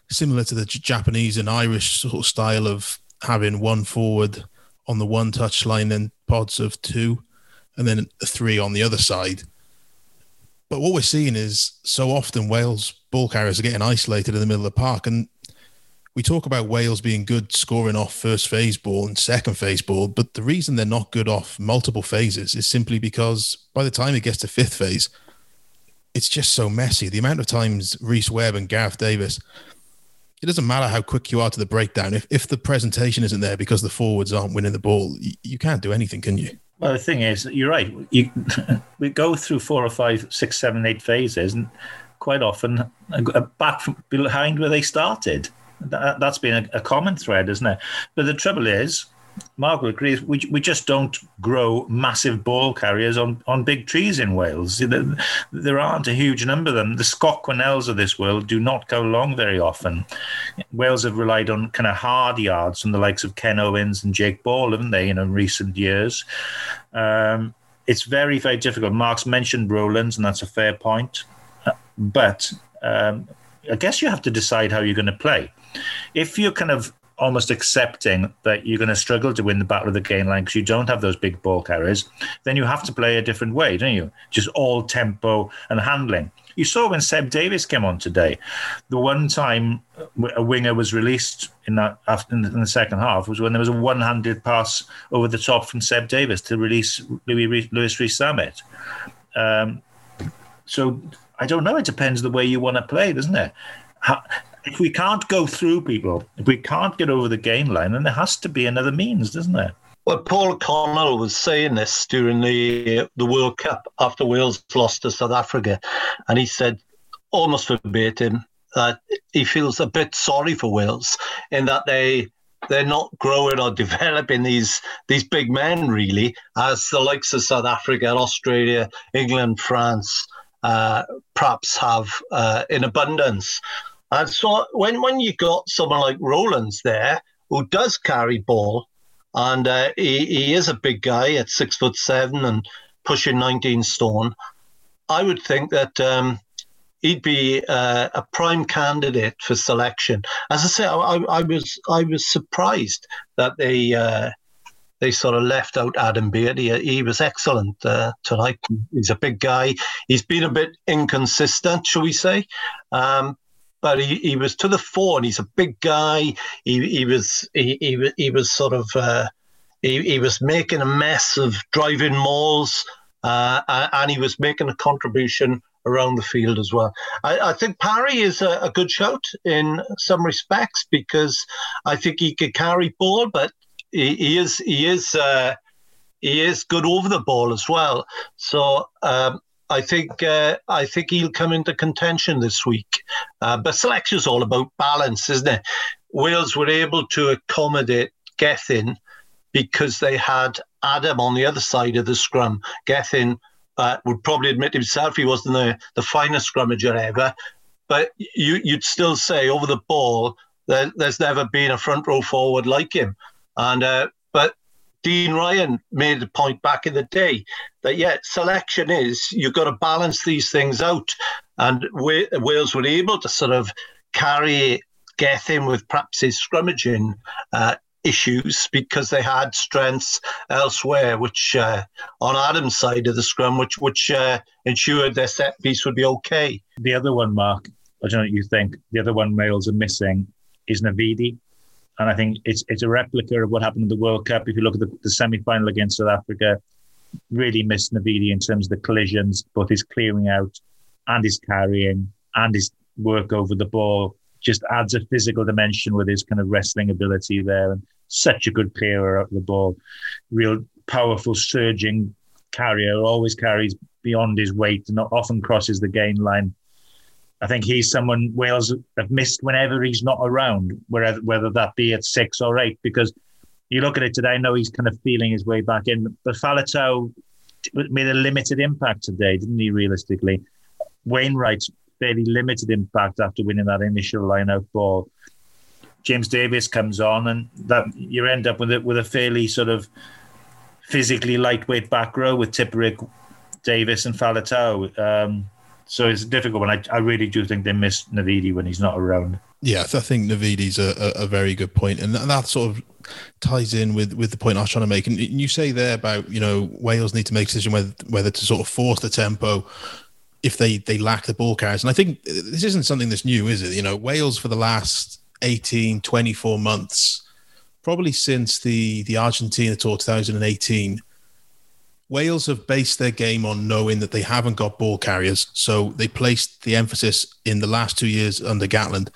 similar 0.10 0.44
to 0.44 0.56
the 0.56 0.66
Japanese 0.66 1.38
and 1.38 1.50
Irish 1.50 2.02
sort 2.02 2.14
of 2.14 2.26
style 2.26 2.68
of 2.68 3.00
having 3.24 3.60
one 3.60 3.84
forward 3.84 4.44
on 4.88 5.00
the 5.00 5.06
one 5.06 5.32
touch 5.32 5.66
line 5.66 5.92
and 5.92 6.12
pods 6.28 6.60
of 6.60 6.82
two, 6.82 7.24
and 7.76 7.88
then 7.88 8.08
three 8.26 8.58
on 8.58 8.74
the 8.74 8.84
other 8.84 8.98
side. 8.98 9.44
But 10.70 10.80
what 10.82 10.94
we're 10.94 11.02
seeing 11.02 11.36
is 11.36 11.80
so 11.84 12.12
often 12.12 12.50
Wales 12.50 12.94
ball 13.12 13.30
carriers 13.30 13.60
are 13.60 13.64
getting 13.64 13.82
isolated 13.82 14.34
in 14.34 14.42
the 14.42 14.46
middle 14.46 14.66
of 14.66 14.74
the 14.74 14.80
park. 14.80 15.08
And 15.08 15.30
we 16.18 16.24
talk 16.24 16.48
about 16.48 16.66
Wales 16.66 17.00
being 17.00 17.26
good 17.26 17.54
scoring 17.54 17.96
off 17.96 18.12
first 18.12 18.48
phase 18.48 18.76
ball 18.76 19.06
and 19.06 19.16
second 19.20 19.54
phase 19.54 19.84
ball, 19.84 20.08
but 20.08 20.34
the 20.34 20.42
reason 20.42 20.76
they're 20.76 20.84
not 20.84 21.12
good 21.12 21.30
off 21.30 21.60
multiple 21.60 22.02
phases 22.02 22.56
is 22.56 22.66
simply 22.66 22.98
because 22.98 23.56
by 23.76 23.84
the 23.84 23.92
time 23.92 24.16
it 24.16 24.24
gets 24.24 24.40
to 24.40 24.48
fifth 24.48 24.74
phase, 24.74 25.10
it's 26.16 26.28
just 26.28 26.54
so 26.54 26.72
messy. 26.72 27.08
The 27.08 27.20
amount 27.20 27.40
of 27.40 27.46
times 27.46 27.96
Rhys 28.02 28.32
Webb 28.32 28.56
and 28.56 28.68
Gareth 28.68 28.98
Davies, 28.98 29.40
it 30.42 30.48
doesn't 30.48 30.66
matter 30.66 30.88
how 30.88 31.04
quick 31.04 31.32
you 31.32 31.40
are 31.40 31.52
to 31.52 31.60
the 31.60 31.68
breakdown. 31.68 32.16
If, 32.16 32.26
if 32.32 32.48
the 32.48 32.58
presentation 32.58 33.24
isn't 33.24 33.42
there 33.42 33.56
because 33.56 33.84
the 33.84 33.90
forwards 33.90 34.34
aren't 34.34 34.56
winning 34.56 34.74
the 34.74 34.80
ball, 34.80 35.16
you, 35.20 35.34
you 35.44 35.60
can't 35.60 35.84
do 35.84 35.94
anything, 35.94 36.22
can 36.22 36.40
you? 36.40 36.58
Well, 36.80 36.94
the 36.94 36.98
thing 36.98 37.22
is, 37.22 37.46
you're 37.46 37.70
right. 37.70 37.94
You, 38.10 38.32
we 38.98 39.12
go 39.12 39.36
through 39.36 39.60
four 39.60 39.86
or 39.86 39.92
five, 39.92 40.26
six, 40.32 40.58
seven, 40.58 40.84
eight 40.84 41.04
phases, 41.04 41.54
and 41.54 41.70
quite 42.18 42.42
often 42.42 42.90
uh, 43.14 43.42
back 43.60 43.82
from 43.82 44.04
behind 44.10 44.58
where 44.58 44.70
they 44.70 44.82
started. 44.82 45.50
That, 45.82 46.22
has 46.22 46.38
been 46.38 46.66
a, 46.66 46.78
a 46.78 46.82
common 46.82 47.16
thread, 47.16 47.50
isn't 47.50 47.66
it? 47.66 47.80
But 48.16 48.26
the 48.26 48.34
trouble 48.34 48.68
is, 48.68 49.06
Margaret 49.58 49.90
agrees. 49.90 50.22
We, 50.22 50.42
we 50.50 50.60
just 50.60 50.88
don't 50.88 51.18
grow 51.42 51.86
massive 51.88 52.44
ball 52.44 52.74
carriers 52.74 53.18
on, 53.18 53.44
on 53.48 53.64
big 53.64 53.88
trees 53.88 54.20
in 54.20 54.36
Wales. 54.36 54.82
There 55.52 55.80
aren't 55.80 56.08
a 56.08 56.14
huge 56.14 56.46
number 56.46 56.70
of 56.70 56.76
them. 56.76 56.96
The 56.96 57.04
Scott 57.04 57.44
Quinnells 57.44 57.88
of 57.88 57.98
this 57.98 58.18
world 58.18 58.48
do 58.48 58.60
not 58.60 58.88
go 58.88 59.02
along 59.02 59.36
very 59.36 59.60
often. 59.60 60.06
Wales 60.72 61.04
have 61.04 61.18
relied 61.18 61.50
on 61.50 61.72
kind 61.72 61.88
of 61.88 61.96
hard 61.96 62.40
yards 62.40 62.82
from 62.82 62.92
the 62.92 63.00
likes 63.00 63.24
of 63.24 63.36
Ken 63.36 63.60
Owens 63.60 64.04
and 64.04 64.14
Jake 64.14 64.44
Ball, 64.44 64.72
haven't 64.72 64.92
they, 64.92 65.10
in 65.10 65.18
recent 65.32 65.78
years? 65.78 66.26
Um, 66.94 67.54
it's 67.88 68.04
very, 68.04 68.40
very 68.40 68.58
difficult. 68.58 68.94
Mark's 68.94 69.26
mentioned 69.26 69.72
Rowlands, 69.72 70.18
and 70.18 70.26
that's 70.26 70.42
a 70.42 70.48
fair 70.48 70.74
point. 70.74 71.24
But 71.98 72.52
um, 72.82 73.28
I 73.72 73.76
guess 73.76 74.02
you 74.02 74.10
have 74.10 74.22
to 74.24 74.32
decide 74.32 74.72
how 74.72 74.82
you're 74.82 74.96
going 74.96 75.06
to 75.08 75.12
play. 75.14 75.52
If 76.14 76.38
you're 76.38 76.52
kind 76.52 76.72
of 76.72 76.94
almost 77.20 77.50
accepting 77.50 78.32
that 78.44 78.66
you're 78.66 78.78
going 78.78 78.90
to 78.90 78.96
struggle 78.96 79.34
to 79.34 79.44
win 79.44 79.58
the 79.60 79.66
battle 79.66 79.88
of 79.88 79.94
the 79.94 80.02
gain 80.02 80.28
line 80.28 80.44
because 80.44 80.56
you 80.56 80.64
don't 80.64 80.88
have 80.88 81.02
those 81.02 81.16
big 81.16 81.42
ball 81.42 81.64
carriers, 81.64 82.08
then 82.44 82.56
you 82.56 82.64
have 82.64 82.84
to 82.84 82.94
play 82.94 83.18
a 83.18 83.22
different 83.22 83.56
way, 83.56 83.76
don't 83.78 83.94
you? 83.94 84.12
Just 84.30 84.48
all 84.50 84.84
tempo 84.84 85.50
and 85.70 85.80
handling. 85.80 86.32
You 86.56 86.66
saw 86.66 86.90
when 86.90 87.02
Seb 87.02 87.30
Davies 87.30 87.66
came 87.66 87.86
on 87.86 88.00
today, 88.00 88.40
the 88.90 88.98
one 88.98 89.28
time 89.28 89.82
a 90.36 90.42
winger 90.42 90.74
was 90.74 90.94
released 90.94 91.50
in 91.66 91.76
that 91.76 92.00
in 92.32 92.42
the 92.42 92.68
second 92.68 93.00
half 93.00 93.28
was 93.28 93.40
when 93.40 93.54
there 93.54 93.60
was 93.60 93.70
a 93.70 93.74
one-handed 93.74 94.44
pass 94.44 94.84
over 95.12 95.28
the 95.28 95.38
top 95.38 95.68
from 95.68 95.82
Seb 95.82 96.08
Davies 96.08 96.42
to 96.42 96.58
release 96.58 97.04
Louis 97.28 97.70
Louis 97.72 98.00
Rees-Zammit. 98.00 98.62
Um, 99.36 99.84
so 100.66 101.00
I 101.40 101.46
don't 101.46 101.64
know. 101.64 101.78
It 101.78 101.86
depends 101.86 102.24
the 102.24 102.32
way 102.32 102.44
you 102.44 102.60
want 102.60 102.78
to 102.78 102.84
play, 102.84 103.14
doesn't 103.14 103.36
it? 103.36 103.54
How, 104.00 104.24
if 104.68 104.80
we 104.80 104.90
can't 104.90 105.28
go 105.28 105.48
through 105.48 105.82
people, 105.82 106.24
if 106.38 106.46
we 106.46 106.58
can't 106.58 106.98
get 106.98 107.10
over 107.10 107.28
the 107.28 107.38
gain 107.38 107.68
line, 107.68 107.94
then 107.94 108.04
there 108.04 108.14
has 108.14 108.38
to 108.38 108.50
be 108.50 108.66
another 108.66 108.92
means, 108.92 109.32
doesn't 109.32 109.54
there? 109.54 109.74
Well, 110.06 110.20
Paul 110.20 110.56
Connell 110.58 111.18
was 111.18 111.36
saying 111.36 111.76
this 111.76 112.06
during 112.06 112.42
the 112.42 113.10
the 113.18 113.26
World 113.26 113.58
Cup 113.58 113.92
after 114.00 114.26
Wales 114.26 114.64
lost 114.74 115.02
to 115.02 115.12
South 115.12 115.32
Africa, 115.32 115.80
and 116.28 116.38
he 116.38 116.46
said 116.46 116.80
almost 117.32 117.68
verbatim 117.68 118.46
that 118.76 119.00
he 119.34 119.44
feels 119.44 119.80
a 119.80 119.88
bit 119.88 120.16
sorry 120.16 120.54
for 120.54 120.72
Wales 120.72 121.18
in 121.52 121.66
that 121.66 121.84
they 121.86 122.28
they're 122.70 122.86
not 122.86 123.10
growing 123.20 123.60
or 123.60 123.72
developing 123.84 124.44
these 124.44 124.82
these 125.08 125.24
big 125.24 125.52
men 125.52 125.88
really 125.90 126.36
as 126.58 126.88
the 126.90 127.00
likes 127.00 127.34
of 127.34 127.44
South 127.44 127.66
Africa, 127.66 128.08
Australia, 128.08 128.90
England, 129.14 129.60
France 129.60 130.28
uh, 130.64 131.04
perhaps 131.34 131.78
have 131.78 132.10
uh, 132.32 132.64
in 132.70 132.84
abundance. 132.84 133.62
And 134.12 134.30
so 134.30 134.66
when 134.72 135.02
when 135.02 135.20
you 135.20 135.34
got 135.36 135.70
someone 135.70 136.00
like 136.00 136.18
Rowlands 136.20 136.82
there 136.84 137.22
who 137.50 137.66
does 137.68 137.98
carry 137.98 138.40
ball 138.40 138.88
and 139.34 139.68
uh, 139.68 139.92
he, 139.96 140.26
he 140.26 140.54
is 140.54 140.68
a 140.68 140.74
big 140.74 141.02
guy 141.02 141.34
at 141.34 141.50
six 141.50 141.78
foot 141.78 141.96
seven 141.96 142.46
and 142.46 142.68
pushing 143.04 143.40
19 143.40 143.84
stone. 143.84 144.34
I 145.10 145.24
would 145.24 145.42
think 145.42 145.72
that 145.72 146.00
um, 146.00 146.40
he'd 147.02 147.22
be 147.22 147.64
uh, 147.68 148.10
a 148.14 148.26
prime 148.34 148.66
candidate 148.66 149.36
for 149.40 149.56
selection. 149.56 150.24
As 150.50 150.64
I 150.64 150.68
say, 150.68 150.86
I, 150.86 151.16
I 151.30 151.42
was 151.44 151.80
I 151.90 152.04
was 152.04 152.26
surprised 152.26 153.08
that 153.38 153.54
they 153.58 153.94
uh, 153.94 154.32
they 155.00 155.12
sort 155.12 155.36
of 155.36 155.44
left 155.44 155.78
out 155.78 155.96
Adam 155.98 156.32
Beard. 156.32 156.58
He, 156.58 156.78
he 156.80 157.04
was 157.04 157.22
excellent 157.22 157.86
uh, 157.86 158.14
tonight. 158.24 158.60
He's 158.92 159.10
a 159.10 159.16
big 159.16 159.40
guy. 159.40 159.76
He's 160.08 160.26
been 160.26 160.44
a 160.44 160.52
bit 160.52 160.76
inconsistent, 160.88 161.86
shall 161.86 162.02
we 162.02 162.14
say? 162.14 162.48
Um, 162.92 163.38
but 163.88 164.00
he, 164.00 164.16
he 164.16 164.36
was 164.36 164.54
to 164.54 164.68
the 164.68 164.78
fore 164.78 165.18
and 165.18 165.26
he's 165.26 165.40
a 165.40 165.48
big 165.56 165.80
guy. 165.80 166.34
He, 166.66 166.86
he 166.90 167.06
was 167.06 167.48
he, 167.54 167.78
he, 167.80 168.12
he 168.18 168.32
was 168.32 168.52
sort 168.52 168.74
of 168.74 168.86
uh, 168.96 169.28
he, 169.82 170.02
he 170.02 170.20
was 170.20 170.42
making 170.42 170.82
a 170.82 170.86
mess 170.86 171.38
of 171.38 171.56
driving 171.72 172.14
mauls 172.14 172.86
uh, 173.24 173.62
and 173.94 174.12
he 174.12 174.20
was 174.20 174.42
making 174.42 174.68
a 174.68 174.76
contribution 174.76 175.62
around 175.86 176.16
the 176.16 176.22
field 176.22 176.60
as 176.60 176.74
well. 176.74 176.92
I, 177.24 177.40
I 177.40 177.54
think 177.54 177.80
Parry 177.80 178.18
is 178.18 178.42
a, 178.42 178.60
a, 178.60 178.72
good 178.72 178.92
shout 178.92 179.24
in 179.46 179.82
some 179.98 180.26
respects 180.26 180.86
because 180.92 181.46
I 181.86 181.96
think 181.96 182.20
he 182.20 182.36
could 182.36 182.54
carry 182.54 182.94
ball, 183.00 183.30
but 183.30 183.54
he, 183.94 184.16
he 184.16 184.38
is 184.38 184.58
he 184.58 184.86
is 184.86 185.16
uh, 185.16 185.56
he 186.20 186.42
is 186.42 186.66
good 186.66 186.86
over 186.86 187.08
the 187.08 187.22
ball 187.22 187.54
as 187.54 187.70
well. 187.70 188.06
So 188.36 188.90
um, 189.02 189.40
I 189.70 189.82
think 189.82 190.24
uh, 190.24 190.58
I 190.68 190.86
think 190.86 191.12
he'll 191.12 191.32
come 191.32 191.52
into 191.52 191.74
contention 191.74 192.40
this 192.40 192.66
week. 192.66 193.04
Uh, 193.42 193.58
but 193.58 193.76
selection 193.76 194.18
is 194.18 194.28
all 194.28 194.44
about 194.44 194.72
balance, 194.78 195.30
isn't 195.30 195.48
it? 195.48 195.62
Wales 196.14 196.56
were 196.56 196.70
able 196.70 197.06
to 197.08 197.30
accommodate 197.30 198.12
Gethin 198.38 198.98
because 199.52 200.00
they 200.00 200.16
had 200.18 200.60
Adam 200.84 201.20
on 201.20 201.34
the 201.34 201.46
other 201.46 201.60
side 201.60 201.98
of 201.98 202.06
the 202.06 202.16
scrum. 202.16 202.62
Gethin 202.86 203.40
uh, 203.78 203.98
would 204.06 204.24
probably 204.24 204.50
admit 204.50 204.74
himself 204.74 205.16
he 205.16 205.26
wasn't 205.26 205.54
the, 205.54 205.78
the 205.96 206.02
finest 206.02 206.54
scrummager 206.54 206.96
ever, 206.96 207.34
but 207.88 208.12
you, 208.18 208.62
would 208.66 208.84
still 208.84 209.16
say 209.16 209.50
over 209.50 209.66
the 209.66 209.82
ball 209.88 210.38
there, 210.68 210.92
there's 210.96 211.20
never 211.20 211.46
been 211.46 211.72
a 211.72 211.78
front 211.78 212.08
row 212.08 212.22
forward 212.22 212.66
like 212.66 212.94
him. 212.94 213.16
And 213.56 213.84
uh, 213.84 214.08
but 214.34 214.56
Dean 215.08 215.32
Ryan 215.32 215.80
made 215.90 216.20
the 216.20 216.28
point 216.28 216.62
back 216.62 216.86
in 216.86 216.94
the 216.94 217.04
day 217.04 217.46
that 217.82 217.96
yeah, 217.96 218.18
selection 218.24 218.92
is 218.92 219.32
you've 219.32 219.54
got 219.54 219.64
to 219.64 219.72
balance 219.72 220.26
these 220.26 220.52
things 220.52 220.82
out, 220.82 221.16
and 221.58 221.88
Wales 221.94 222.76
were 222.76 222.86
able 222.86 223.18
to 223.20 223.30
sort 223.30 223.54
of 223.54 223.72
carry 224.12 224.82
Gethin 225.18 225.66
with 225.66 225.88
perhaps 225.88 226.20
his 226.20 226.38
scrummaging 226.38 227.14
uh, 227.54 227.76
issues 228.04 228.68
because 228.74 229.10
they 229.10 229.22
had 229.22 229.56
strengths 229.56 230.20
elsewhere, 230.50 231.18
which 231.18 231.56
uh, 231.56 231.86
on 232.20 232.36
Adam's 232.36 232.78
side 232.78 233.08
of 233.08 233.16
the 233.16 233.24
scrum, 233.24 233.58
which 233.58 233.78
which 233.78 234.12
uh, 234.12 234.42
ensured 234.66 235.16
their 235.16 235.28
set 235.28 235.58
piece 235.62 235.86
would 235.86 235.96
be 235.96 236.04
okay. 236.04 236.62
The 236.82 236.96
other 236.96 237.14
one, 237.14 237.34
Mark, 237.34 237.70
I 238.04 238.10
don't 238.10 238.20
know 238.20 238.24
what 238.24 238.32
you 238.32 238.44
think. 238.44 238.76
The 238.92 239.00
other 239.00 239.14
one 239.14 239.38
Wales 239.38 239.70
are 239.70 239.72
missing 239.72 240.28
is 240.68 240.82
Navidi 240.82 241.38
and 242.00 242.10
I 242.10 242.16
think 242.16 242.38
it's 242.46 242.64
it's 242.68 242.84
a 242.84 242.90
replica 242.90 243.44
of 243.44 243.50
what 243.50 243.64
happened 243.64 243.84
in 243.84 243.90
the 243.90 243.96
World 243.96 244.26
Cup. 244.26 244.48
If 244.48 244.56
you 244.56 244.62
look 244.62 244.76
at 244.76 244.80
the, 244.80 244.98
the 245.04 245.10
semi 245.10 245.40
final 245.40 245.68
against 245.68 245.98
South 245.98 246.10
Africa, 246.10 246.62
really 247.32 247.64
missed 247.64 247.94
Navidi 247.94 248.32
in 248.32 248.40
terms 248.40 248.68
of 248.68 248.70
the 248.70 248.78
collisions, 248.78 249.44
both 249.54 249.70
his 249.70 249.84
clearing 249.84 250.28
out 250.28 250.60
and 251.08 251.24
his 251.24 251.40
carrying 251.40 252.12
and 252.36 252.54
his 252.54 252.72
work 252.98 253.34
over 253.34 253.56
the 253.56 253.66
ball. 253.66 254.16
Just 254.40 254.64
adds 254.70 254.94
a 254.94 255.06
physical 255.08 255.44
dimension 255.44 255.96
with 255.96 256.08
his 256.08 256.24
kind 256.24 256.40
of 256.40 256.48
wrestling 256.48 256.92
ability 256.92 257.42
there, 257.42 257.72
and 257.72 257.82
such 258.08 258.48
a 258.48 258.52
good 258.52 258.74
clearer 258.76 259.18
of 259.18 259.30
the 259.32 259.42
ball. 259.42 259.76
Real 260.32 260.64
powerful, 260.86 261.34
surging 261.34 262.14
carrier, 262.52 262.96
always 262.96 263.34
carries 263.34 263.76
beyond 264.04 264.38
his 264.38 264.54
weight 264.54 264.88
and 264.90 265.00
often 265.00 265.42
crosses 265.42 265.80
the 265.80 265.88
gain 265.88 266.16
line 266.16 266.54
I 267.42 267.48
think 267.48 267.64
he's 267.64 267.92
someone 267.92 268.32
Wales 268.34 268.74
have 268.98 269.12
missed 269.12 269.44
whenever 269.44 269.84
he's 269.84 270.04
not 270.04 270.20
around, 270.22 270.72
whether 270.90 271.20
whether 271.22 271.50
that 271.52 271.76
be 271.76 271.94
at 271.94 272.04
six 272.04 272.42
or 272.42 272.58
eight. 272.58 272.80
Because 272.82 273.14
you 273.70 273.82
look 273.82 273.98
at 273.98 274.04
it 274.04 274.14
today, 274.14 274.30
I 274.30 274.38
know 274.38 274.56
he's 274.56 274.70
kind 274.70 274.88
of 274.88 275.00
feeling 275.02 275.32
his 275.32 275.46
way 275.46 275.62
back 275.62 275.88
in. 275.88 276.18
But 276.24 276.36
Faletau 276.36 277.14
made 277.74 278.08
a 278.08 278.14
limited 278.14 278.60
impact 278.60 279.04
today, 279.04 279.38
didn't 279.38 279.60
he? 279.60 279.70
Realistically, 279.70 280.42
Wainwright's 281.06 281.70
fairly 282.00 282.26
limited 282.26 282.70
impact 282.70 283.20
after 283.20 283.44
winning 283.44 283.66
that 283.66 283.82
initial 283.82 284.24
line-out 284.24 284.66
ball. 284.72 285.10
James 286.04 286.28
Davies 286.28 286.68
comes 286.68 287.00
on, 287.00 287.28
and 287.28 287.50
that 287.66 287.86
you 287.96 288.26
end 288.26 288.48
up 288.48 288.60
with 288.60 288.72
it 288.72 288.84
with 288.84 288.98
a 288.98 289.04
fairly 289.04 289.48
sort 289.48 289.68
of 289.68 289.88
physically 290.82 291.38
lightweight 291.38 291.90
back 291.90 292.16
row 292.16 292.36
with 292.36 292.52
Tipuric, 292.52 293.08
Davies, 293.64 294.06
and 294.06 294.16
Faletau. 294.16 294.98
Um, 294.98 295.50
so 295.88 296.08
it's 296.08 296.24
a 296.24 296.28
difficult 296.28 296.62
one. 296.62 296.70
I, 296.70 296.84
I 296.92 296.98
really 296.98 297.28
do 297.28 297.46
think 297.46 297.64
they 297.64 297.74
miss 297.74 298.04
Navidi 298.06 298.54
when 298.54 298.66
he's 298.66 298.80
not 298.80 298.98
around. 298.98 299.40
Yeah, 299.62 299.82
I 299.82 299.86
think 299.86 300.30
Navidi's 300.30 300.78
a, 300.78 300.94
a, 301.18 301.24
a 301.24 301.28
very 301.28 301.56
good 301.56 301.74
point, 301.74 302.00
and 302.00 302.14
that, 302.14 302.28
that, 302.28 302.48
sort 302.48 302.70
of 302.70 302.84
ties 303.40 303.74
in 303.74 303.96
with 303.96 304.14
with 304.14 304.30
the 304.32 304.38
point 304.38 304.58
I 304.58 304.62
was 304.62 304.70
trying 304.70 304.84
to 304.84 304.88
make. 304.88 305.08
And 305.08 305.18
you 305.18 305.48
say 305.48 305.72
there 305.72 305.96
about 305.96 306.30
you 306.30 306.40
know 306.40 306.70
Wales 306.74 307.16
need 307.16 307.26
to 307.28 307.34
make 307.34 307.44
a 307.44 307.48
decision 307.48 307.72
whether 307.72 307.94
whether 308.10 308.30
to 308.30 308.46
sort 308.46 308.62
of 308.62 308.68
force 308.68 309.00
the 309.00 309.10
tempo 309.10 309.66
if 310.44 310.58
they 310.58 310.78
they 310.78 310.98
lack 310.98 311.26
the 311.26 311.34
ball 311.34 311.56
carriers. 311.56 311.84
And 311.84 311.90
I 311.90 311.94
think 311.94 312.22
this 312.24 312.64
isn't 312.64 312.84
something 312.84 313.10
that's 313.10 313.26
new, 313.26 313.48
is 313.48 313.64
it? 313.64 313.76
You 313.76 313.82
know, 313.82 313.96
Wales 313.96 314.38
for 314.38 314.48
the 314.48 314.56
last 314.56 315.22
18, 315.42 316.02
24 316.02 316.60
months, 316.60 317.24
probably 317.82 318.12
since 318.12 318.60
the 318.60 319.04
the 319.04 319.18
Argentina 319.18 319.76
tour 319.76 319.98
2018 319.98 321.00
Wales 322.10 322.46
have 322.46 322.68
based 322.68 323.00
their 323.00 323.12
game 323.12 323.46
on 323.46 323.68
knowing 323.68 324.00
that 324.00 324.12
they 324.12 324.22
haven't 324.22 324.56
got 324.56 324.80
ball 324.80 324.98
carriers. 324.98 325.48
So 325.54 325.90
they 325.98 326.08
placed 326.08 326.64
the 326.64 326.76
emphasis 326.76 327.26
in 327.44 327.60
the 327.60 327.68
last 327.68 327.98
two 327.98 328.08
years 328.08 328.42
under 328.42 328.68
Gatland 328.68 329.10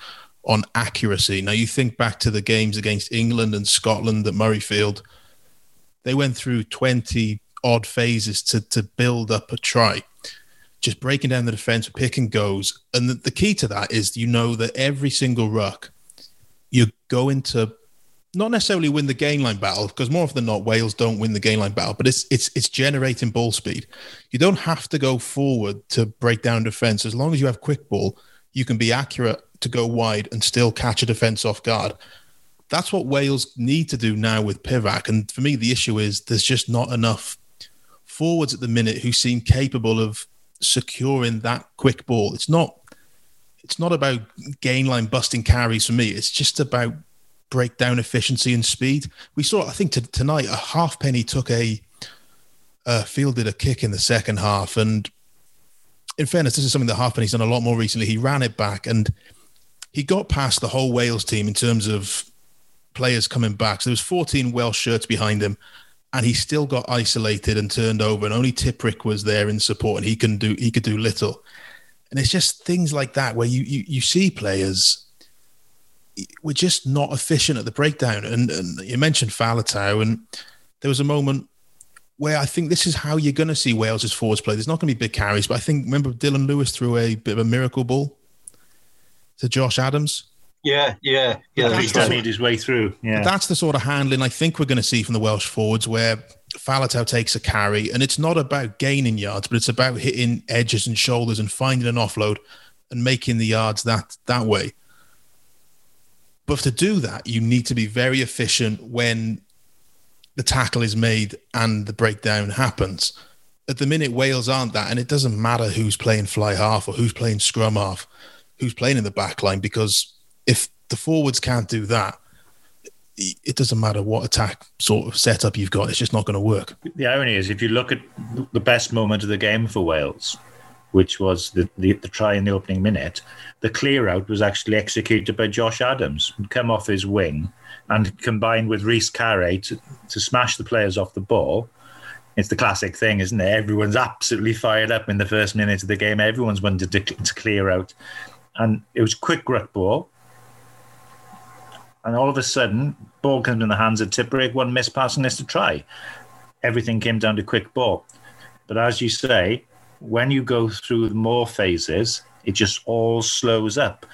on 0.44 0.62
accuracy. 0.74 1.40
Now, 1.40 1.52
you 1.52 1.66
think 1.66 1.96
back 1.96 2.18
to 2.20 2.30
the 2.30 2.42
games 2.42 2.76
against 2.76 3.12
England 3.12 3.54
and 3.54 3.66
Scotland 3.66 4.26
at 4.26 4.34
Murrayfield, 4.34 5.02
they 6.02 6.14
went 6.14 6.36
through 6.36 6.64
20 6.64 7.40
odd 7.64 7.86
phases 7.86 8.42
to, 8.42 8.60
to 8.60 8.82
build 8.82 9.30
up 9.30 9.52
a 9.52 9.56
try, 9.56 10.02
just 10.80 11.00
breaking 11.00 11.30
down 11.30 11.44
the 11.44 11.52
defense 11.52 11.86
with 11.86 11.96
pick 11.96 12.18
and 12.18 12.30
goes. 12.30 12.80
And 12.92 13.08
the, 13.08 13.14
the 13.14 13.30
key 13.30 13.54
to 13.54 13.68
that 13.68 13.92
is 13.92 14.16
you 14.16 14.26
know 14.26 14.56
that 14.56 14.76
every 14.76 15.10
single 15.10 15.48
ruck, 15.48 15.92
you're 16.70 16.88
going 17.08 17.42
to 17.42 17.72
not 18.34 18.50
necessarily 18.50 18.88
win 18.88 19.06
the 19.06 19.14
gain 19.14 19.42
line 19.42 19.58
battle 19.58 19.88
because 19.88 20.10
more 20.10 20.24
often 20.24 20.36
than 20.36 20.46
not 20.46 20.64
Wales 20.64 20.94
don't 20.94 21.18
win 21.18 21.34
the 21.34 21.40
gain 21.40 21.58
line 21.58 21.72
battle, 21.72 21.94
but 21.94 22.06
it's 22.06 22.24
it's 22.30 22.50
it's 22.54 22.68
generating 22.68 23.30
ball 23.30 23.52
speed. 23.52 23.86
You 24.30 24.38
don't 24.38 24.60
have 24.60 24.88
to 24.88 24.98
go 24.98 25.18
forward 25.18 25.86
to 25.90 26.06
break 26.06 26.42
down 26.42 26.62
defense 26.62 27.04
as 27.04 27.14
long 27.14 27.34
as 27.34 27.40
you 27.40 27.46
have 27.46 27.60
quick 27.60 27.88
ball. 27.88 28.18
You 28.52 28.64
can 28.64 28.78
be 28.78 28.92
accurate 28.92 29.42
to 29.60 29.68
go 29.68 29.86
wide 29.86 30.28
and 30.32 30.42
still 30.42 30.72
catch 30.72 31.02
a 31.02 31.06
defense 31.06 31.44
off 31.44 31.62
guard. 31.62 31.92
That's 32.68 32.92
what 32.92 33.06
Wales 33.06 33.52
need 33.56 33.90
to 33.90 33.98
do 33.98 34.16
now 34.16 34.40
with 34.40 34.62
Pivac. 34.62 35.08
And 35.08 35.30
for 35.30 35.42
me, 35.42 35.56
the 35.56 35.70
issue 35.70 35.98
is 35.98 36.22
there's 36.22 36.42
just 36.42 36.70
not 36.70 36.90
enough 36.90 37.36
forwards 38.04 38.54
at 38.54 38.60
the 38.60 38.68
minute 38.68 38.98
who 38.98 39.12
seem 39.12 39.40
capable 39.42 40.00
of 40.00 40.26
securing 40.60 41.40
that 41.40 41.66
quick 41.76 42.06
ball. 42.06 42.34
It's 42.34 42.48
not 42.48 42.78
it's 43.62 43.78
not 43.78 43.92
about 43.92 44.20
gain 44.60 44.86
line 44.86 45.06
busting 45.06 45.44
carries 45.44 45.86
for 45.86 45.92
me. 45.92 46.08
It's 46.08 46.30
just 46.30 46.58
about 46.58 46.94
break 47.52 47.76
down 47.76 47.98
efficiency 47.98 48.54
and 48.54 48.64
speed. 48.64 49.10
We 49.36 49.42
saw, 49.42 49.66
I 49.68 49.72
think, 49.72 49.92
t- 49.92 50.00
tonight 50.00 50.46
a 50.46 50.56
Halfpenny 50.56 51.22
took 51.22 51.50
a 51.50 51.80
uh, 52.86 53.04
fielded 53.04 53.46
a 53.46 53.52
kick 53.52 53.84
in 53.84 53.90
the 53.90 53.98
second 53.98 54.38
half, 54.38 54.76
and 54.78 55.08
in 56.16 56.26
fairness, 56.26 56.56
this 56.56 56.64
is 56.64 56.72
something 56.72 56.88
that 56.88 56.96
Halfpenny's 56.96 57.32
done 57.32 57.42
a 57.42 57.46
lot 57.46 57.60
more 57.60 57.76
recently. 57.76 58.06
He 58.06 58.16
ran 58.16 58.42
it 58.42 58.56
back 58.56 58.86
and 58.86 59.12
he 59.92 60.02
got 60.02 60.28
past 60.28 60.60
the 60.60 60.68
whole 60.68 60.92
Wales 60.92 61.24
team 61.24 61.46
in 61.46 61.54
terms 61.54 61.86
of 61.86 62.24
players 62.94 63.28
coming 63.28 63.52
back. 63.52 63.82
So 63.82 63.90
there 63.90 63.92
was 63.92 64.00
14 64.00 64.50
Welsh 64.52 64.78
shirts 64.78 65.06
behind 65.06 65.42
him, 65.42 65.58
and 66.12 66.24
he 66.24 66.32
still 66.32 66.66
got 66.66 66.88
isolated 66.88 67.58
and 67.58 67.70
turned 67.70 68.00
over. 68.02 68.24
And 68.24 68.34
only 68.34 68.52
Tipuric 68.52 69.04
was 69.04 69.24
there 69.24 69.48
in 69.48 69.60
support, 69.60 69.98
and 69.98 70.06
he 70.06 70.16
can 70.16 70.38
do 70.38 70.56
he 70.58 70.70
could 70.70 70.82
do 70.82 70.96
little. 70.96 71.42
And 72.10 72.18
it's 72.18 72.30
just 72.30 72.64
things 72.64 72.92
like 72.92 73.14
that 73.14 73.36
where 73.36 73.48
you 73.48 73.62
you, 73.62 73.84
you 73.86 74.00
see 74.00 74.30
players 74.30 75.06
we're 76.42 76.52
just 76.52 76.86
not 76.86 77.12
efficient 77.12 77.58
at 77.58 77.64
the 77.64 77.70
breakdown. 77.70 78.24
And, 78.24 78.50
and 78.50 78.78
you 78.80 78.98
mentioned 78.98 79.30
Faletau, 79.30 80.02
and 80.02 80.20
there 80.80 80.88
was 80.88 81.00
a 81.00 81.04
moment 81.04 81.48
where 82.18 82.36
I 82.36 82.44
think 82.44 82.68
this 82.68 82.86
is 82.86 82.94
how 82.94 83.16
you're 83.16 83.32
going 83.32 83.48
to 83.48 83.56
see 83.56 83.72
Wales' 83.72 84.12
forwards 84.12 84.40
play. 84.40 84.54
There's 84.54 84.68
not 84.68 84.80
going 84.80 84.88
to 84.88 84.94
be 84.94 85.06
big 85.06 85.12
carries, 85.12 85.46
but 85.46 85.54
I 85.56 85.60
think 85.60 85.86
remember 85.86 86.12
Dillon 86.12 86.46
Lewis 86.46 86.70
threw 86.70 86.96
a 86.96 87.14
bit 87.14 87.32
of 87.32 87.38
a 87.38 87.44
miracle 87.44 87.84
ball 87.84 88.16
to 89.38 89.48
Josh 89.48 89.78
Adams. 89.78 90.24
Yeah, 90.62 90.94
yeah, 91.02 91.38
yeah. 91.56 91.80
He's 91.80 91.94
made 91.94 92.24
his 92.24 92.38
way 92.38 92.56
through. 92.56 92.94
Yeah, 93.02 93.22
that's 93.22 93.48
the 93.48 93.56
sort 93.56 93.74
of 93.74 93.82
handling 93.82 94.22
I 94.22 94.28
think 94.28 94.60
we're 94.60 94.66
going 94.66 94.76
to 94.76 94.82
see 94.82 95.02
from 95.02 95.14
the 95.14 95.18
Welsh 95.18 95.46
forwards, 95.46 95.88
where 95.88 96.18
Faletau 96.56 97.04
takes 97.04 97.34
a 97.34 97.40
carry, 97.40 97.90
and 97.90 98.00
it's 98.00 98.18
not 98.18 98.38
about 98.38 98.78
gaining 98.78 99.18
yards, 99.18 99.48
but 99.48 99.56
it's 99.56 99.68
about 99.68 99.98
hitting 99.98 100.44
edges 100.48 100.86
and 100.86 100.96
shoulders 100.96 101.40
and 101.40 101.50
finding 101.50 101.88
an 101.88 101.96
offload 101.96 102.36
and 102.92 103.02
making 103.02 103.38
the 103.38 103.46
yards 103.46 103.82
that 103.82 104.16
that 104.26 104.46
way. 104.46 104.72
But 106.52 106.60
to 106.64 106.70
do 106.70 106.96
that, 107.00 107.26
you 107.26 107.40
need 107.40 107.64
to 107.68 107.74
be 107.74 107.86
very 107.86 108.20
efficient 108.20 108.82
when 108.82 109.40
the 110.36 110.42
tackle 110.42 110.82
is 110.82 110.94
made 110.94 111.36
and 111.54 111.86
the 111.86 111.94
breakdown 111.94 112.50
happens. 112.50 113.14
At 113.70 113.78
the 113.78 113.86
minute, 113.86 114.12
Wales 114.12 114.50
aren't 114.50 114.74
that, 114.74 114.90
and 114.90 115.00
it 115.00 115.08
doesn't 115.08 115.40
matter 115.40 115.68
who's 115.68 115.96
playing 115.96 116.26
fly 116.26 116.54
half 116.54 116.88
or 116.88 116.92
who's 116.92 117.14
playing 117.14 117.38
scrum 117.38 117.76
half, 117.76 118.06
who's 118.58 118.74
playing 118.74 118.98
in 118.98 119.04
the 119.04 119.10
back 119.10 119.42
line, 119.42 119.60
because 119.60 120.12
if 120.46 120.68
the 120.90 120.96
forwards 120.96 121.40
can't 121.40 121.68
do 121.68 121.86
that, 121.86 122.18
it 123.16 123.56
doesn't 123.56 123.80
matter 123.80 124.02
what 124.02 124.22
attack 124.22 124.66
sort 124.78 125.06
of 125.06 125.16
setup 125.16 125.56
you've 125.56 125.70
got, 125.70 125.88
it's 125.88 125.98
just 125.98 126.12
not 126.12 126.26
going 126.26 126.34
to 126.34 126.40
work. 126.40 126.76
The 126.96 127.06
irony 127.06 127.34
is, 127.34 127.48
if 127.48 127.62
you 127.62 127.70
look 127.70 127.92
at 127.92 128.00
the 128.52 128.60
best 128.60 128.92
moment 128.92 129.22
of 129.22 129.30
the 129.30 129.38
game 129.38 129.66
for 129.66 129.82
Wales, 129.82 130.36
which 130.92 131.18
was 131.18 131.50
the, 131.50 131.68
the, 131.76 131.94
the, 131.94 132.08
try 132.08 132.34
in 132.34 132.44
the 132.44 132.50
opening 132.50 132.82
minute, 132.82 133.20
the 133.60 133.70
clear 133.70 134.08
out 134.08 134.28
was 134.28 134.42
actually 134.42 134.76
executed 134.76 135.36
by 135.36 135.46
Josh 135.46 135.80
Adams, 135.80 136.32
come 136.50 136.70
off 136.70 136.86
his 136.86 137.06
wing 137.06 137.52
and 137.88 138.16
combined 138.18 138.68
with 138.68 138.84
Rhys 138.84 139.10
Carré 139.10 139.60
to, 139.62 139.80
to 140.08 140.20
smash 140.20 140.56
the 140.56 140.64
players 140.64 140.96
off 140.96 141.14
the 141.14 141.20
ball. 141.20 141.68
It's 142.36 142.48
the 142.48 142.56
classic 142.56 142.96
thing, 142.96 143.20
isn't 143.20 143.40
it? 143.40 143.48
Everyone's 143.48 143.96
absolutely 143.96 144.54
fired 144.54 144.90
up 144.90 145.08
in 145.08 145.18
the 145.18 145.26
first 145.26 145.54
minute 145.54 145.82
of 145.82 145.88
the 145.88 145.96
game. 145.96 146.20
Everyone's 146.20 146.62
wanted 146.62 146.92
to, 146.92 147.00
to 147.00 147.34
clear 147.34 147.70
out. 147.70 147.92
And 148.56 148.82
it 148.94 149.02
was 149.02 149.14
quick 149.14 149.48
ruck 149.48 149.72
ball. 149.72 150.08
And 152.04 152.16
all 152.16 152.28
of 152.28 152.38
a 152.38 152.42
sudden, 152.42 152.96
ball 153.20 153.42
comes 153.42 153.62
in 153.62 153.68
the 153.68 153.76
hands 153.76 154.00
of 154.00 154.10
Tipuric, 154.10 154.54
one 154.54 154.72
miss 154.72 154.88
pass 154.88 155.16
and 155.16 155.24
it's 155.24 155.40
a 155.40 155.44
try. 155.44 155.84
Everything 156.62 157.00
came 157.00 157.18
down 157.18 157.36
to 157.36 157.42
quick 157.42 157.72
ball. 157.74 158.04
But 158.66 158.78
as 158.78 159.00
you 159.00 159.08
say, 159.08 159.64
when 160.02 160.30
you 160.30 160.42
go 160.42 160.68
through 160.68 161.10
more 161.10 161.46
phases, 161.46 162.22
it 162.44 162.52
just 162.52 162.82
all 162.86 163.22
slows 163.22 163.78
up. 163.78 164.04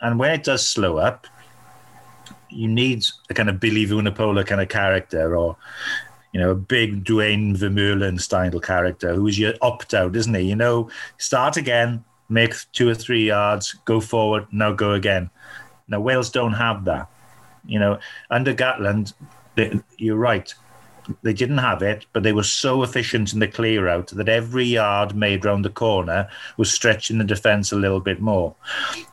And 0.00 0.18
when 0.18 0.32
it 0.32 0.44
does 0.44 0.66
slow 0.66 0.98
up, 0.98 1.26
you 2.48 2.68
need 2.68 3.04
a 3.28 3.34
kind 3.34 3.48
of 3.48 3.58
Billy 3.58 3.86
Vunipola 3.86 4.46
kind 4.46 4.60
of 4.60 4.68
character 4.68 5.36
or 5.36 5.56
you 6.32 6.40
know, 6.40 6.50
a 6.50 6.54
big 6.54 7.04
Duane 7.04 7.54
Vermeulen 7.56 8.18
style 8.18 8.58
character 8.58 9.14
who's 9.14 9.38
your 9.38 9.52
opt 9.60 9.92
out, 9.92 10.16
isn't 10.16 10.34
he? 10.34 10.42
You 10.42 10.56
know, 10.56 10.88
start 11.18 11.58
again, 11.58 12.04
make 12.30 12.54
two 12.72 12.88
or 12.88 12.94
three 12.94 13.26
yards, 13.26 13.74
go 13.84 14.00
forward, 14.00 14.46
now 14.50 14.72
go 14.72 14.92
again. 14.92 15.28
Now, 15.88 16.00
Wales 16.00 16.30
don't 16.30 16.54
have 16.54 16.86
that. 16.86 17.10
You 17.66 17.78
know, 17.78 17.98
under 18.30 18.54
Gatland, 18.54 19.12
you're 19.98 20.16
right 20.16 20.54
they 21.22 21.32
didn't 21.32 21.58
have 21.58 21.82
it, 21.82 22.06
but 22.12 22.22
they 22.22 22.32
were 22.32 22.42
so 22.42 22.82
efficient 22.82 23.32
in 23.32 23.40
the 23.40 23.48
clear 23.48 23.88
out 23.88 24.08
that 24.08 24.28
every 24.28 24.64
yard 24.64 25.14
made 25.14 25.44
round 25.44 25.64
the 25.64 25.70
corner 25.70 26.28
was 26.56 26.72
stretching 26.72 27.18
the 27.18 27.24
defence 27.24 27.72
a 27.72 27.76
little 27.76 28.00
bit 28.00 28.20
more. 28.20 28.54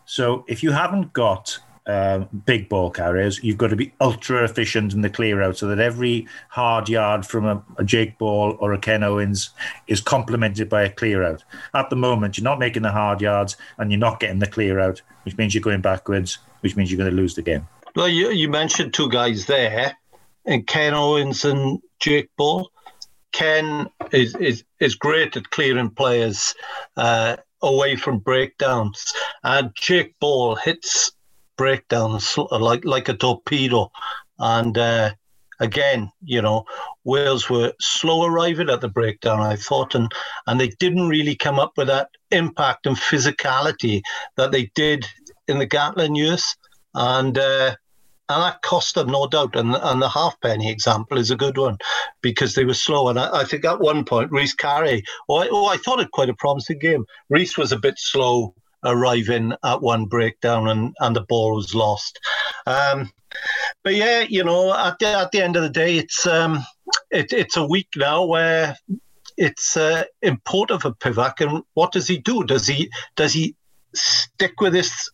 So 0.06 0.46
if 0.48 0.64
you 0.64 0.72
haven't 0.72 1.14
got 1.14 1.60
uh, 1.90 2.20
big 2.46 2.70
ball 2.70 2.92
carriers, 2.92 3.44
you've 3.44 3.58
got 3.58 3.70
to 3.70 3.76
be 3.76 3.92
ultra 4.00 4.44
efficient 4.44 4.94
in 4.94 5.02
the 5.02 5.10
clear 5.10 5.42
out 5.42 5.58
so 5.58 5.68
that 5.68 5.80
every 5.80 6.28
hard 6.50 6.88
yard 6.88 7.26
from 7.26 7.46
a, 7.46 7.64
a, 7.78 7.84
Jake 7.84 8.18
Ball 8.20 8.56
or 8.60 8.74
a 8.74 8.78
Ken 8.78 9.04
Owens 9.04 9.50
is 9.88 10.00
complemented 10.00 10.70
by 10.70 10.84
a 10.84 10.90
clear 10.92 11.24
out. 11.24 11.44
At 11.74 11.90
the 11.90 11.96
moment, 11.96 12.38
you're 12.38 12.44
not 12.44 12.60
making 12.60 12.84
the 12.84 12.92
hard 12.92 13.22
yards 13.22 13.58
and 13.80 13.92
you're 13.92 14.00
not 14.00 14.20
getting 14.20 14.38
the 14.40 14.48
clear 14.48 14.80
out, 14.80 15.02
which 15.24 15.38
means 15.38 15.56
you're 15.56 15.64
going 15.64 15.82
backwards, 15.82 16.38
which 16.62 16.76
means 16.76 16.92
you're 16.92 17.00
going 17.00 17.10
to 17.10 17.16
lose 17.16 17.34
the 17.34 17.42
game. 17.42 17.68
Well, 17.96 18.10
you, 18.10 18.30
you 18.30 18.50
mentioned 18.50 18.94
two 18.94 19.10
guys 19.10 19.48
there 19.48 19.96
and 20.46 20.66
Ken 20.68 20.94
Owens 20.94 21.46
and 21.46 21.80
Jake 22.00 22.30
Ball. 22.38 22.70
Ken 23.32 23.90
is 24.12 24.36
is, 24.36 24.64
is 24.80 24.96
great 24.96 25.38
at 25.38 25.50
clearing 25.52 25.92
players 25.92 26.56
uh, 26.98 27.38
away 27.62 27.96
from 27.96 28.20
breakdowns, 28.20 29.14
and 29.44 29.72
Jake 29.76 30.16
Ball 30.20 30.56
hits 30.56 31.12
breakdowns 31.58 32.38
like 32.52 32.86
like 32.86 33.10
a 33.10 33.14
torpedo. 33.14 33.92
And 34.40 34.78
uh, 34.78 35.12
again, 35.60 36.12
you 36.24 36.42
know, 36.42 36.66
Wales 37.04 37.50
were 37.50 37.74
slow 37.80 38.26
arriving 38.26 38.70
at 38.70 38.82
the 38.82 38.88
breakdown, 38.88 39.42
I 39.42 39.56
thought, 39.56 39.94
and 39.94 40.12
and 40.48 40.60
they 40.60 40.70
didn't 40.80 41.10
really 41.10 41.36
come 41.36 41.60
up 41.60 41.74
with 41.78 41.88
that 41.88 42.10
impact 42.32 42.88
and 42.88 42.96
physicality 42.96 44.02
that 44.38 44.52
they 44.52 44.72
did 44.74 45.06
in 45.48 45.60
the 45.60 45.68
Gatland 45.68 46.18
years. 46.18 46.56
And 46.96 47.38
uh, 47.38 47.76
and 48.30 48.44
that 48.44 48.62
cost 48.62 48.96
them 48.96 49.08
no 49.08 49.28
doubt. 49.28 49.56
And 49.56 49.76
and 49.76 50.02
the 50.02 50.10
Halfpenny 50.10 50.72
example 50.72 51.18
is 51.18 51.32
a 51.32 51.36
good 51.36 51.58
one 51.58 51.78
because 52.22 52.54
they 52.54 52.64
were 52.64 52.74
slow. 52.74 53.10
And 53.10 53.20
I, 53.20 53.40
I 53.40 53.44
think 53.44 53.66
at 53.66 53.82
one 53.82 54.06
point, 54.06 54.32
Rhys 54.32 54.56
Carré, 54.56 55.04
oh 55.28 55.38
I, 55.38 55.48
oh, 55.52 55.66
I 55.68 55.78
thought 55.78 56.00
it 56.00 56.12
quite 56.12 56.30
a 56.30 56.36
promising 56.36 56.80
game. 56.80 57.06
Rhys 57.30 57.58
was 57.58 57.72
a 57.72 57.80
bit 57.80 57.96
slow 57.98 58.54
arriving 58.86 59.54
at 59.64 59.82
one 59.82 60.06
breakdown, 60.06 60.70
and 60.70 60.96
and 61.00 61.16
the 61.16 61.22
ball 61.22 61.56
was 61.56 61.76
lost. 61.76 62.20
Um, 62.66 63.12
but 63.84 63.96
yeah, 63.96 64.22
you 64.22 64.44
know, 64.44 64.74
at 64.74 65.00
the, 65.00 65.08
at 65.08 65.32
the 65.32 65.42
end 65.42 65.56
of 65.56 65.64
the 65.64 65.70
day, 65.70 65.98
it's 65.98 66.26
um, 66.26 66.60
it, 67.12 67.34
it's 67.34 67.58
a 67.58 67.66
week 67.66 67.90
now 67.96 68.26
where 68.26 68.76
it's 69.38 69.78
uh, 69.78 70.04
important 70.22 70.82
for 70.82 70.92
Pivac. 70.92 71.42
And 71.42 71.64
what 71.74 71.92
does 71.92 72.08
he 72.08 72.18
do? 72.18 72.44
Does 72.44 72.68
he 72.68 72.92
does 73.16 73.34
he 73.34 73.56
stick 73.94 74.60
with 74.62 74.74
this 74.74 75.10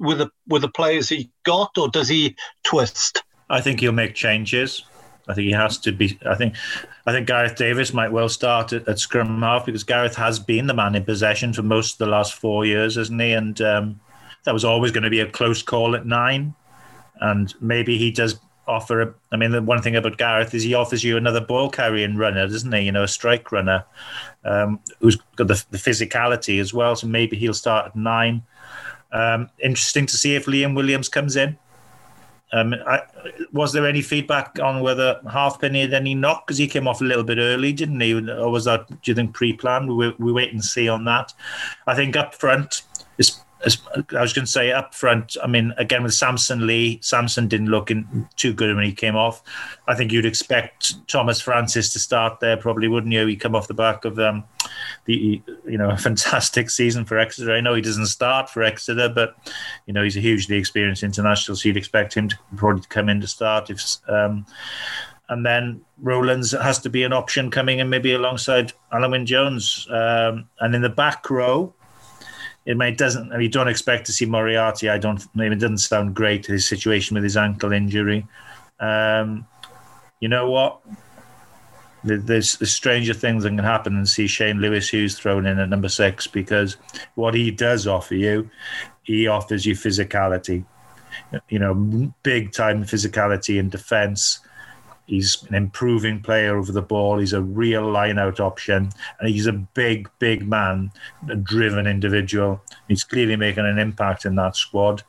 with 0.00 0.18
the 0.18 0.30
with 0.48 0.62
the 0.62 0.68
players 0.68 1.08
he 1.08 1.30
got, 1.44 1.76
or 1.78 1.88
does 1.88 2.08
he 2.08 2.34
twist? 2.64 3.22
I 3.48 3.60
think 3.60 3.80
he'll 3.80 3.92
make 3.92 4.14
changes. 4.14 4.84
I 5.28 5.34
think 5.34 5.46
he 5.46 5.52
has 5.52 5.78
to 5.78 5.92
be. 5.92 6.18
I 6.26 6.34
think, 6.34 6.56
I 7.06 7.12
think 7.12 7.28
Gareth 7.28 7.56
Davies 7.56 7.94
might 7.94 8.10
well 8.10 8.28
start 8.28 8.72
at, 8.72 8.88
at 8.88 8.98
scrum 8.98 9.40
half 9.42 9.66
because 9.66 9.84
Gareth 9.84 10.16
has 10.16 10.40
been 10.40 10.66
the 10.66 10.74
man 10.74 10.94
in 10.94 11.04
possession 11.04 11.52
for 11.52 11.62
most 11.62 11.92
of 11.92 11.98
the 11.98 12.06
last 12.06 12.34
four 12.34 12.64
years, 12.64 12.96
hasn't 12.96 13.20
he? 13.20 13.32
And 13.32 13.60
um, 13.60 14.00
that 14.44 14.54
was 14.54 14.64
always 14.64 14.90
going 14.90 15.04
to 15.04 15.10
be 15.10 15.20
a 15.20 15.30
close 15.30 15.62
call 15.62 15.94
at 15.94 16.06
nine. 16.06 16.54
And 17.20 17.54
maybe 17.60 17.98
he 17.98 18.10
does 18.10 18.40
offer. 18.66 19.02
A, 19.02 19.14
I 19.30 19.36
mean, 19.36 19.52
the 19.52 19.62
one 19.62 19.82
thing 19.82 19.94
about 19.94 20.18
Gareth 20.18 20.54
is 20.54 20.62
he 20.62 20.74
offers 20.74 21.04
you 21.04 21.16
another 21.16 21.40
ball 21.40 21.70
carrying 21.70 22.16
runner, 22.16 22.48
doesn't 22.48 22.72
he? 22.72 22.80
You 22.80 22.92
know, 22.92 23.04
a 23.04 23.08
strike 23.08 23.52
runner 23.52 23.84
um, 24.44 24.80
who's 25.00 25.16
got 25.36 25.48
the, 25.48 25.64
the 25.70 25.78
physicality 25.78 26.60
as 26.60 26.72
well. 26.74 26.96
So 26.96 27.06
maybe 27.06 27.36
he'll 27.36 27.54
start 27.54 27.86
at 27.86 27.96
nine. 27.96 28.42
Um, 29.12 29.50
interesting 29.58 30.06
to 30.06 30.16
see 30.16 30.34
if 30.34 30.46
Liam 30.46 30.74
Williams 30.74 31.08
comes 31.08 31.36
in. 31.36 31.58
Um, 32.52 32.74
I, 32.86 33.02
was 33.52 33.72
there 33.72 33.86
any 33.86 34.02
feedback 34.02 34.58
on 34.60 34.80
whether 34.80 35.20
Halfpenny 35.30 35.82
had 35.82 35.94
any 35.94 36.14
knock 36.14 36.46
because 36.46 36.58
he 36.58 36.66
came 36.66 36.88
off 36.88 37.00
a 37.00 37.04
little 37.04 37.22
bit 37.22 37.38
early, 37.38 37.72
didn't 37.72 38.00
he? 38.00 38.12
Or 38.12 38.50
was 38.50 38.64
that 38.64 38.88
do 38.88 38.96
you 39.04 39.14
think 39.14 39.34
pre-planned? 39.34 39.88
We 39.96 40.14
we 40.18 40.32
wait 40.32 40.52
and 40.52 40.64
see 40.64 40.88
on 40.88 41.04
that. 41.04 41.32
I 41.86 41.94
think 41.94 42.16
up 42.16 42.34
front, 42.34 42.82
it's 43.18 43.40
I 43.62 44.20
was 44.20 44.32
going 44.32 44.46
to 44.46 44.50
say 44.50 44.72
up 44.72 44.94
front. 44.94 45.36
I 45.42 45.46
mean, 45.46 45.74
again 45.76 46.02
with 46.02 46.14
Samson 46.14 46.66
Lee, 46.66 46.98
Samson 47.02 47.46
didn't 47.46 47.66
look 47.66 47.90
in, 47.90 48.28
too 48.36 48.54
good 48.54 48.74
when 48.74 48.84
he 48.84 48.92
came 48.92 49.16
off. 49.16 49.42
I 49.86 49.94
think 49.94 50.12
you'd 50.12 50.24
expect 50.24 51.06
Thomas 51.08 51.40
Francis 51.40 51.92
to 51.92 51.98
start 51.98 52.40
there, 52.40 52.56
probably, 52.56 52.88
wouldn't 52.88 53.12
you? 53.12 53.26
He 53.26 53.36
come 53.36 53.54
off 53.54 53.68
the 53.68 53.74
back 53.74 54.04
of 54.04 54.18
um, 54.18 54.44
the 55.04 55.42
you 55.66 55.78
know 55.78 55.90
a 55.90 55.96
fantastic 56.08 56.70
season 56.70 57.04
for 57.04 57.18
Exeter. 57.18 57.52
I 57.52 57.60
know 57.60 57.74
he 57.74 57.82
doesn't 57.82 58.06
start 58.06 58.48
for 58.48 58.62
Exeter, 58.62 59.08
but 59.08 59.36
you 59.86 59.92
know 59.92 60.02
he's 60.02 60.16
a 60.16 60.20
hugely 60.20 60.56
experienced 60.56 61.02
international, 61.02 61.56
so 61.56 61.68
you'd 61.68 61.76
expect 61.76 62.14
him 62.14 62.28
to 62.28 62.38
probably 62.56 62.82
come 62.88 63.08
in 63.08 63.20
to 63.20 63.26
start 63.26 63.70
if. 63.70 63.82
Um, 64.08 64.46
and 65.28 65.46
then 65.46 65.80
Rowlands 66.02 66.50
has 66.50 66.80
to 66.80 66.90
be 66.90 67.04
an 67.04 67.12
option 67.12 67.52
coming 67.52 67.78
in 67.78 67.88
maybe 67.88 68.12
alongside 68.12 68.72
Alun 68.92 69.26
Jones. 69.26 69.86
Um, 69.88 70.48
and 70.58 70.74
in 70.74 70.82
the 70.82 70.88
back 70.88 71.30
row, 71.30 71.72
it 72.66 72.76
may 72.76 72.92
doesn't. 72.92 73.32
I 73.32 73.36
mean, 73.36 73.42
you 73.42 73.48
don't 73.48 73.68
expect 73.68 74.06
to 74.06 74.12
see 74.12 74.26
Moriarty. 74.26 74.88
I 74.88 74.98
don't. 74.98 75.22
Maybe 75.34 75.54
it 75.54 75.60
doesn't 75.60 75.78
sound 75.78 76.14
great 76.14 76.46
his 76.46 76.68
situation 76.68 77.14
with 77.14 77.24
his 77.24 77.36
ankle 77.36 77.72
injury. 77.72 78.26
Um, 78.78 79.46
you 80.20 80.28
know 80.28 80.50
what? 80.50 80.80
there's, 82.04 82.56
there's 82.56 82.70
stranger 82.70 83.14
things 83.14 83.42
that 83.42 83.50
can 83.50 83.58
happen 83.58 83.96
and 83.96 84.08
see 84.08 84.26
Shane 84.26 84.58
Lewis 84.58 84.88
Hughes 84.88 85.18
thrown 85.18 85.46
in 85.46 85.58
at 85.58 85.68
number 85.68 85.88
six 85.88 86.26
because 86.26 86.76
what 87.14 87.34
he 87.34 87.50
does 87.50 87.86
offer 87.86 88.14
you, 88.14 88.50
he 89.02 89.26
offers 89.26 89.66
you 89.66 89.74
physicality, 89.74 90.64
you 91.48 91.58
know, 91.58 91.74
big 92.22 92.52
time 92.52 92.84
physicality 92.84 93.58
in 93.58 93.68
defence. 93.68 94.40
He's 95.10 95.42
an 95.48 95.56
improving 95.56 96.20
player 96.20 96.56
over 96.56 96.70
the 96.70 96.82
ball. 96.82 97.18
He's 97.18 97.32
a 97.32 97.42
real 97.42 97.90
line 97.90 98.16
out 98.16 98.38
option. 98.38 98.90
And 99.18 99.28
he's 99.28 99.48
a 99.48 99.52
big, 99.52 100.08
big 100.20 100.46
man, 100.46 100.92
a 101.28 101.34
driven 101.34 101.88
individual. 101.88 102.62
He's 102.86 103.02
clearly 103.02 103.34
making 103.34 103.66
an 103.66 103.80
impact 103.80 104.24
in 104.24 104.36
that 104.36 104.54
squad. 104.54 105.02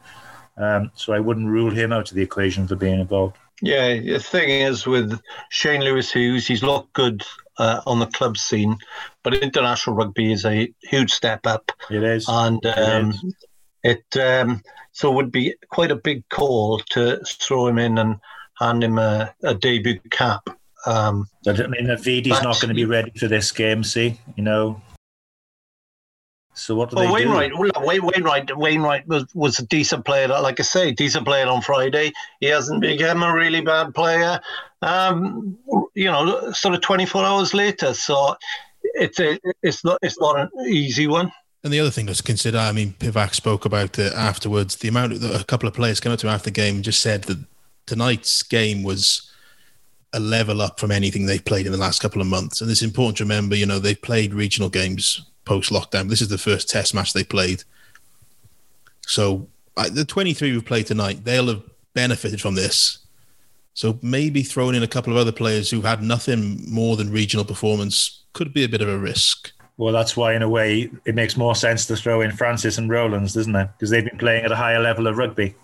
Um, 0.57 0.91
so 0.95 1.13
I 1.13 1.19
wouldn't 1.19 1.47
rule 1.47 1.69
him 1.69 1.93
out 1.93 2.09
of 2.09 2.15
the 2.15 2.23
equation 2.23 2.67
for 2.67 2.75
being 2.75 2.99
involved. 2.99 3.37
Yeah, 3.61 3.93
the 3.99 4.17
thing 4.17 4.49
is 4.49 4.87
with 4.87 5.21
Shane 5.49 5.81
Lewis 5.81 6.11
Hughes, 6.11 6.47
he's 6.47 6.63
looked 6.63 6.93
good 6.93 7.23
uh, 7.59 7.81
on 7.85 7.99
the 7.99 8.07
club 8.07 8.37
scene, 8.37 8.77
but 9.21 9.35
international 9.35 9.95
rugby 9.95 10.31
is 10.31 10.45
a 10.45 10.73
huge 10.81 11.11
step 11.11 11.45
up. 11.45 11.71
It 11.91 12.01
is, 12.01 12.25
and 12.27 12.65
um, 12.65 13.13
it, 13.83 14.03
it 14.13 14.19
um, 14.19 14.63
so 14.93 15.11
would 15.11 15.31
be 15.31 15.53
quite 15.69 15.91
a 15.91 15.95
big 15.95 16.27
call 16.29 16.79
to 16.89 17.19
throw 17.23 17.67
him 17.67 17.77
in 17.77 17.99
and 17.99 18.15
hand 18.61 18.83
him 18.83 18.97
a, 18.97 19.33
a 19.43 19.53
debut 19.55 19.99
cap. 20.09 20.49
Um, 20.85 21.27
I 21.47 21.51
mean, 21.51 21.87
Vidi's 21.87 22.41
not 22.41 22.59
going 22.59 22.69
to 22.69 22.73
be 22.73 22.85
ready 22.85 23.11
for 23.11 23.27
this 23.27 23.51
game. 23.51 23.83
See, 23.83 24.19
you 24.35 24.43
know, 24.43 24.81
so 26.53 26.75
what 26.75 26.89
do 26.89 26.97
well, 26.97 27.05
they 27.05 27.25
Wainwright, 27.25 27.51
do? 27.51 27.71
Wainwright, 27.81 28.57
Wainwright 28.57 29.07
was, 29.07 29.25
was 29.33 29.59
a 29.59 29.65
decent 29.65 30.05
player. 30.05 30.27
Like 30.27 30.59
I 30.59 30.63
say, 30.63 30.91
decent 30.91 31.25
player 31.25 31.47
on 31.47 31.61
Friday. 31.61 32.11
He 32.39 32.47
hasn't 32.47 32.81
become 32.81 33.23
a 33.23 33.33
really 33.33 33.61
bad 33.61 33.95
player. 33.95 34.39
Um, 34.81 35.57
you 35.95 36.05
know, 36.05 36.51
sort 36.51 36.75
of 36.75 36.81
24 36.81 37.23
hours 37.23 37.53
later. 37.53 37.93
So 37.93 38.35
it's 38.83 39.19
a, 39.19 39.39
it's 39.63 39.85
not 39.85 39.97
it's 40.01 40.19
not 40.19 40.39
an 40.39 40.49
easy 40.67 41.07
one. 41.07 41.31
And 41.63 41.71
the 41.71 41.79
other 41.79 41.91
thing 41.91 42.07
to 42.07 42.23
consider, 42.23 42.57
I 42.57 42.71
mean, 42.71 42.93
Pivac 42.93 43.35
spoke 43.35 43.65
about 43.65 43.97
it 43.99 44.13
afterwards. 44.13 44.75
The 44.77 44.87
amount 44.87 45.13
of 45.13 45.23
a 45.23 45.43
couple 45.43 45.69
of 45.69 45.75
players 45.75 45.99
came 45.99 46.11
up 46.11 46.19
to 46.19 46.27
him 46.27 46.33
after 46.33 46.45
the 46.45 46.51
game 46.51 46.75
and 46.75 46.83
just 46.83 47.01
said 47.01 47.23
that 47.25 47.37
tonight's 47.91 48.41
game 48.41 48.83
was 48.83 49.29
a 50.13 50.19
level 50.21 50.61
up 50.61 50.79
from 50.79 50.91
anything 50.91 51.25
they've 51.25 51.43
played 51.43 51.65
in 51.65 51.73
the 51.73 51.77
last 51.77 52.01
couple 52.01 52.21
of 52.21 52.27
months. 52.27 52.61
And 52.61 52.71
it's 52.71 52.81
important 52.81 53.17
to 53.17 53.25
remember, 53.25 53.53
you 53.53 53.65
know, 53.65 53.79
they've 53.79 54.01
played 54.01 54.33
regional 54.33 54.69
games 54.69 55.25
post 55.43 55.73
lockdown. 55.73 56.07
This 56.07 56.21
is 56.21 56.29
the 56.29 56.37
first 56.37 56.69
test 56.69 56.93
match 56.93 57.11
they 57.11 57.25
played. 57.25 57.65
So 59.01 59.49
the 59.75 60.05
23 60.05 60.51
who 60.51 60.61
played 60.61 60.87
tonight, 60.87 61.25
they'll 61.25 61.47
have 61.47 61.63
benefited 61.93 62.39
from 62.39 62.55
this. 62.55 62.99
So 63.73 63.99
maybe 64.01 64.41
throwing 64.41 64.75
in 64.75 64.83
a 64.83 64.87
couple 64.87 65.11
of 65.11 65.19
other 65.19 65.33
players 65.33 65.69
who've 65.69 65.83
had 65.83 66.01
nothing 66.01 66.63
more 66.71 66.95
than 66.95 67.11
regional 67.11 67.43
performance 67.43 68.23
could 68.31 68.53
be 68.53 68.63
a 68.63 68.69
bit 68.69 68.81
of 68.81 68.87
a 68.87 68.97
risk. 68.97 69.51
Well, 69.75 69.91
that's 69.91 70.15
why, 70.15 70.33
in 70.33 70.43
a 70.43 70.49
way, 70.49 70.89
it 71.03 71.15
makes 71.15 71.35
more 71.35 71.55
sense 71.55 71.87
to 71.87 71.97
throw 71.97 72.21
in 72.21 72.31
Francis 72.31 72.77
and 72.77 72.89
Rowlands, 72.89 73.33
doesn't 73.33 73.55
it? 73.55 73.69
Because 73.73 73.89
they've 73.89 74.05
been 74.05 74.17
playing 74.17 74.45
at 74.45 74.51
a 74.53 74.55
higher 74.55 74.79
level 74.79 75.07
of 75.07 75.17
rugby. 75.17 75.55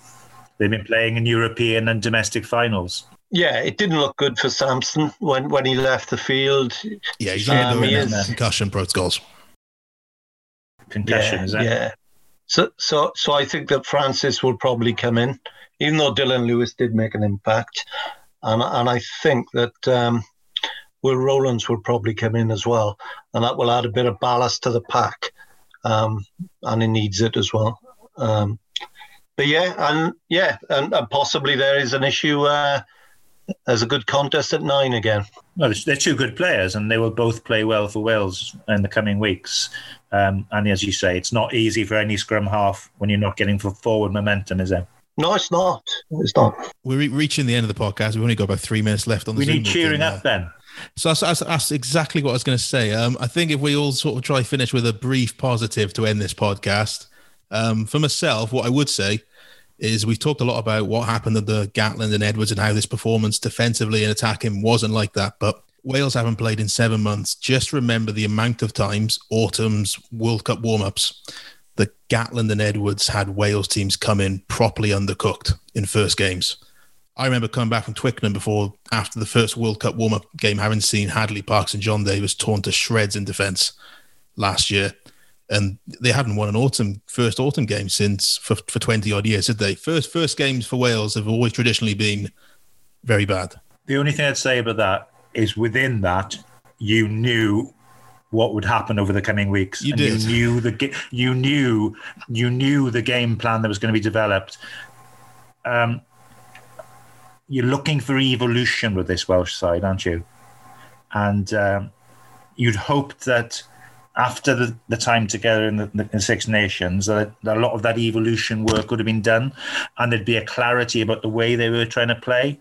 They've 0.57 0.69
been 0.69 0.85
playing 0.85 1.17
in 1.17 1.25
European 1.25 1.87
and 1.87 2.01
domestic 2.01 2.45
finals. 2.45 3.05
Yeah, 3.29 3.59
it 3.59 3.77
didn't 3.77 3.99
look 3.99 4.15
good 4.17 4.39
for 4.39 4.49
Samson 4.49 5.11
when, 5.19 5.49
when 5.49 5.65
he 5.65 5.75
left 5.75 6.09
the 6.09 6.17
field. 6.17 6.79
Yeah, 7.19 7.33
he's 7.33 7.49
um, 7.49 7.83
he 7.83 7.93
is, 7.93 8.25
concussion 8.25 8.69
protocols 8.69 9.19
concussion, 10.89 11.39
yeah, 11.39 11.43
is 11.43 11.51
that? 11.53 11.63
Yeah. 11.63 11.91
So, 12.45 12.69
so, 12.77 13.11
so 13.15 13.33
I 13.33 13.45
think 13.45 13.69
that 13.69 13.85
Francis 13.85 14.41
will 14.41 14.57
probably 14.57 14.93
come 14.93 15.17
in, 15.17 15.39
even 15.79 15.97
though 15.97 16.13
Dillon 16.13 16.45
Lewis 16.45 16.73
did 16.73 16.95
make 16.95 17.13
an 17.13 17.23
impact, 17.23 17.85
and 18.41 18.61
and 18.61 18.89
I 18.89 19.01
think 19.21 19.51
that 19.51 19.87
um, 19.87 20.23
Will 21.01 21.17
Rowlands 21.17 21.67
will 21.67 21.81
probably 21.81 22.13
come 22.13 22.35
in 22.35 22.51
as 22.51 22.65
well, 22.65 22.97
and 23.33 23.43
that 23.43 23.57
will 23.57 23.71
add 23.71 23.85
a 23.85 23.91
bit 23.91 24.05
of 24.05 24.19
ballast 24.19 24.63
to 24.63 24.71
the 24.71 24.81
pack, 24.81 25.31
um, 25.83 26.25
and 26.63 26.81
he 26.81 26.87
needs 26.87 27.21
it 27.21 27.35
as 27.35 27.51
well. 27.51 27.79
Um, 28.15 28.59
but 29.37 29.47
yeah, 29.47 29.73
and 29.89 30.13
yeah, 30.27 30.57
and, 30.69 30.93
and, 30.93 31.09
possibly 31.09 31.55
there 31.55 31.79
is 31.79 31.93
an 31.93 32.03
issue. 32.03 32.41
Uh, 32.41 32.81
as 33.67 33.81
a 33.81 33.85
good 33.85 34.05
contest 34.07 34.53
at 34.53 34.61
nine 34.61 34.93
again. 34.93 35.25
Well, 35.55 35.73
they're 35.85 35.95
two 35.95 36.15
good 36.15 36.35
players, 36.35 36.75
and 36.75 36.91
they 36.91 36.97
will 36.97 37.11
both 37.11 37.43
play 37.43 37.63
well 37.63 37.87
for 37.87 38.03
Wales 38.03 38.55
in 38.67 38.81
the 38.81 38.87
coming 38.87 39.19
weeks. 39.19 39.69
Um, 40.11 40.45
and 40.51 40.67
as 40.67 40.83
you 40.83 40.91
say, 40.91 41.17
it's 41.17 41.31
not 41.31 41.53
easy 41.53 41.83
for 41.83 41.95
any 41.95 42.17
scrum 42.17 42.45
half 42.45 42.91
when 42.97 43.09
you're 43.09 43.19
not 43.19 43.37
getting 43.37 43.57
forward 43.57 44.11
momentum, 44.11 44.59
is 44.59 44.71
it? 44.71 44.85
No, 45.17 45.33
it's 45.33 45.51
not. 45.51 45.83
It's 46.11 46.35
not. 46.35 46.55
We're 46.83 46.99
re- 46.99 47.07
reaching 47.07 47.47
the 47.47 47.55
end 47.55 47.67
of 47.67 47.75
the 47.75 47.81
podcast. 47.81 48.13
We've 48.13 48.23
only 48.23 48.35
got 48.35 48.45
about 48.45 48.59
three 48.59 48.81
minutes 48.81 49.07
left 49.07 49.27
on 49.27 49.35
the. 49.35 49.39
We 49.39 49.45
Zoom 49.45 49.55
need 49.55 49.65
cheering 49.65 50.01
up 50.01 50.21
then. 50.21 50.49
So 50.95 51.09
that's, 51.09 51.21
that's, 51.21 51.39
that's, 51.39 51.71
exactly 51.71 52.21
what 52.21 52.31
I 52.31 52.33
was 52.33 52.43
going 52.43 52.57
to 52.57 52.63
say. 52.63 52.91
Um, 52.91 53.17
I 53.19 53.25
think 53.25 53.49
if 53.49 53.59
we 53.59 53.75
all 53.75 53.93
sort 53.93 54.15
of 54.15 54.21
try 54.21 54.43
finish 54.43 54.73
with 54.73 54.85
a 54.85 54.93
brief 54.93 55.35
positive 55.35 55.91
to 55.93 56.05
end 56.05 56.21
this 56.21 56.35
podcast, 56.35 57.07
um, 57.51 57.85
for 57.85 57.99
myself, 57.99 58.51
what 58.51 58.65
I 58.65 58.69
would 58.69 58.89
say 58.89 59.21
is 59.79 60.05
we've 60.05 60.19
talked 60.19 60.41
a 60.41 60.45
lot 60.45 60.59
about 60.59 60.87
what 60.87 61.07
happened 61.07 61.35
the 61.37 61.67
Gatland 61.73 62.13
and 62.13 62.23
Edwards 62.23 62.51
and 62.51 62.59
how 62.59 62.73
this 62.73 62.85
performance 62.85 63.37
defensively 63.37 64.03
and 64.03 64.11
attacking 64.11 64.61
wasn't 64.61 64.93
like 64.93 65.13
that. 65.13 65.35
But 65.39 65.63
Wales 65.83 66.15
haven't 66.15 66.37
played 66.37 66.59
in 66.59 66.67
seven 66.67 67.01
months. 67.01 67.35
Just 67.35 67.71
remember 67.71 68.11
the 68.11 68.25
amount 68.25 68.61
of 68.61 68.73
times 68.73 69.19
autumn's 69.29 69.97
World 70.11 70.43
Cup 70.43 70.61
warm 70.61 70.81
ups 70.81 71.21
that 71.75 71.95
Gatland 72.09 72.51
and 72.51 72.61
Edwards 72.61 73.07
had 73.07 73.35
Wales 73.35 73.67
teams 73.67 73.95
come 73.95 74.19
in 74.19 74.39
properly 74.47 74.89
undercooked 74.89 75.57
in 75.75 75.85
first 75.85 76.17
games. 76.17 76.57
I 77.15 77.25
remember 77.25 77.47
coming 77.47 77.69
back 77.69 77.85
from 77.85 77.93
Twickenham 77.93 78.33
before, 78.33 78.73
after 78.91 79.19
the 79.19 79.25
first 79.25 79.57
World 79.57 79.79
Cup 79.79 79.95
warm 79.95 80.13
up 80.13 80.25
game, 80.37 80.57
having 80.57 80.81
seen 80.81 81.09
Hadley 81.09 81.41
Parkes 81.41 81.73
and 81.73 81.81
Jon 81.81 82.03
Davies 82.03 82.35
torn 82.35 82.61
to 82.63 82.71
shreds 82.71 83.15
in 83.15 83.25
defence 83.25 83.73
last 84.35 84.69
year. 84.69 84.93
And 85.49 85.77
they 86.01 86.11
hadn't 86.11 86.35
won 86.35 86.49
an 86.49 86.55
autumn 86.57 87.01
first 87.07 87.39
autumn 87.39 87.65
game 87.65 87.87
since 87.87 88.37
for, 88.37 88.55
for 88.67 88.79
20 88.79 89.11
odd 89.13 89.25
years, 89.25 89.47
did 89.47 89.59
they? 89.59 89.75
First 89.75 90.11
first 90.11 90.37
games 90.37 90.65
for 90.65 90.75
Wales 90.75 91.15
have 91.15 91.27
always 91.27 91.53
traditionally 91.53 91.93
been 91.93 92.31
very 93.03 93.25
bad. 93.25 93.55
The 93.85 93.95
only 93.97 94.11
thing 94.11 94.25
I'd 94.25 94.37
say 94.37 94.59
about 94.59 94.77
that 94.77 95.09
is 95.33 95.55
within 95.55 96.01
that 96.01 96.37
you 96.79 97.07
knew 97.07 97.73
what 98.31 98.53
would 98.53 98.65
happen 98.65 98.99
over 98.99 99.13
the 99.13 99.21
coming 99.21 99.49
weeks. 99.49 99.81
You 99.81 99.95
did. 99.95 100.21
You 100.23 100.27
knew 100.27 100.59
the 100.59 100.95
you 101.11 101.33
knew 101.33 101.95
you 102.27 102.49
knew 102.49 102.91
the 102.91 103.01
game 103.01 103.37
plan 103.37 103.61
that 103.61 103.69
was 103.69 103.79
going 103.79 103.93
to 103.93 103.97
be 103.97 104.03
developed. 104.03 104.57
Um, 105.65 106.01
you're 107.47 107.65
looking 107.65 107.99
for 107.99 108.17
evolution 108.17 108.95
with 108.95 109.07
this 109.07 109.27
Welsh 109.27 109.55
side, 109.55 109.83
aren't 109.83 110.05
you? 110.05 110.23
And 111.13 111.53
um, 111.53 111.91
you'd 112.57 112.75
hoped 112.75 113.23
that 113.25 113.63
after 114.17 114.55
the, 114.55 114.75
the 114.89 114.97
time 114.97 115.27
together 115.27 115.67
in 115.67 115.77
the, 115.77 116.09
the 116.11 116.19
Six 116.19 116.47
Nations, 116.47 117.05
that, 117.05 117.31
that 117.43 117.57
a 117.57 117.59
lot 117.59 117.73
of 117.73 117.83
that 117.83 117.99
evolution 117.99 118.65
work 118.65 118.89
would 118.89 118.99
have 118.99 119.05
been 119.05 119.21
done, 119.21 119.53
and 119.97 120.11
there'd 120.11 120.25
be 120.25 120.37
a 120.37 120.45
clarity 120.45 121.01
about 121.01 121.21
the 121.21 121.29
way 121.29 121.55
they 121.55 121.69
were 121.69 121.85
trying 121.85 122.07
to 122.07 122.15
play. 122.15 122.59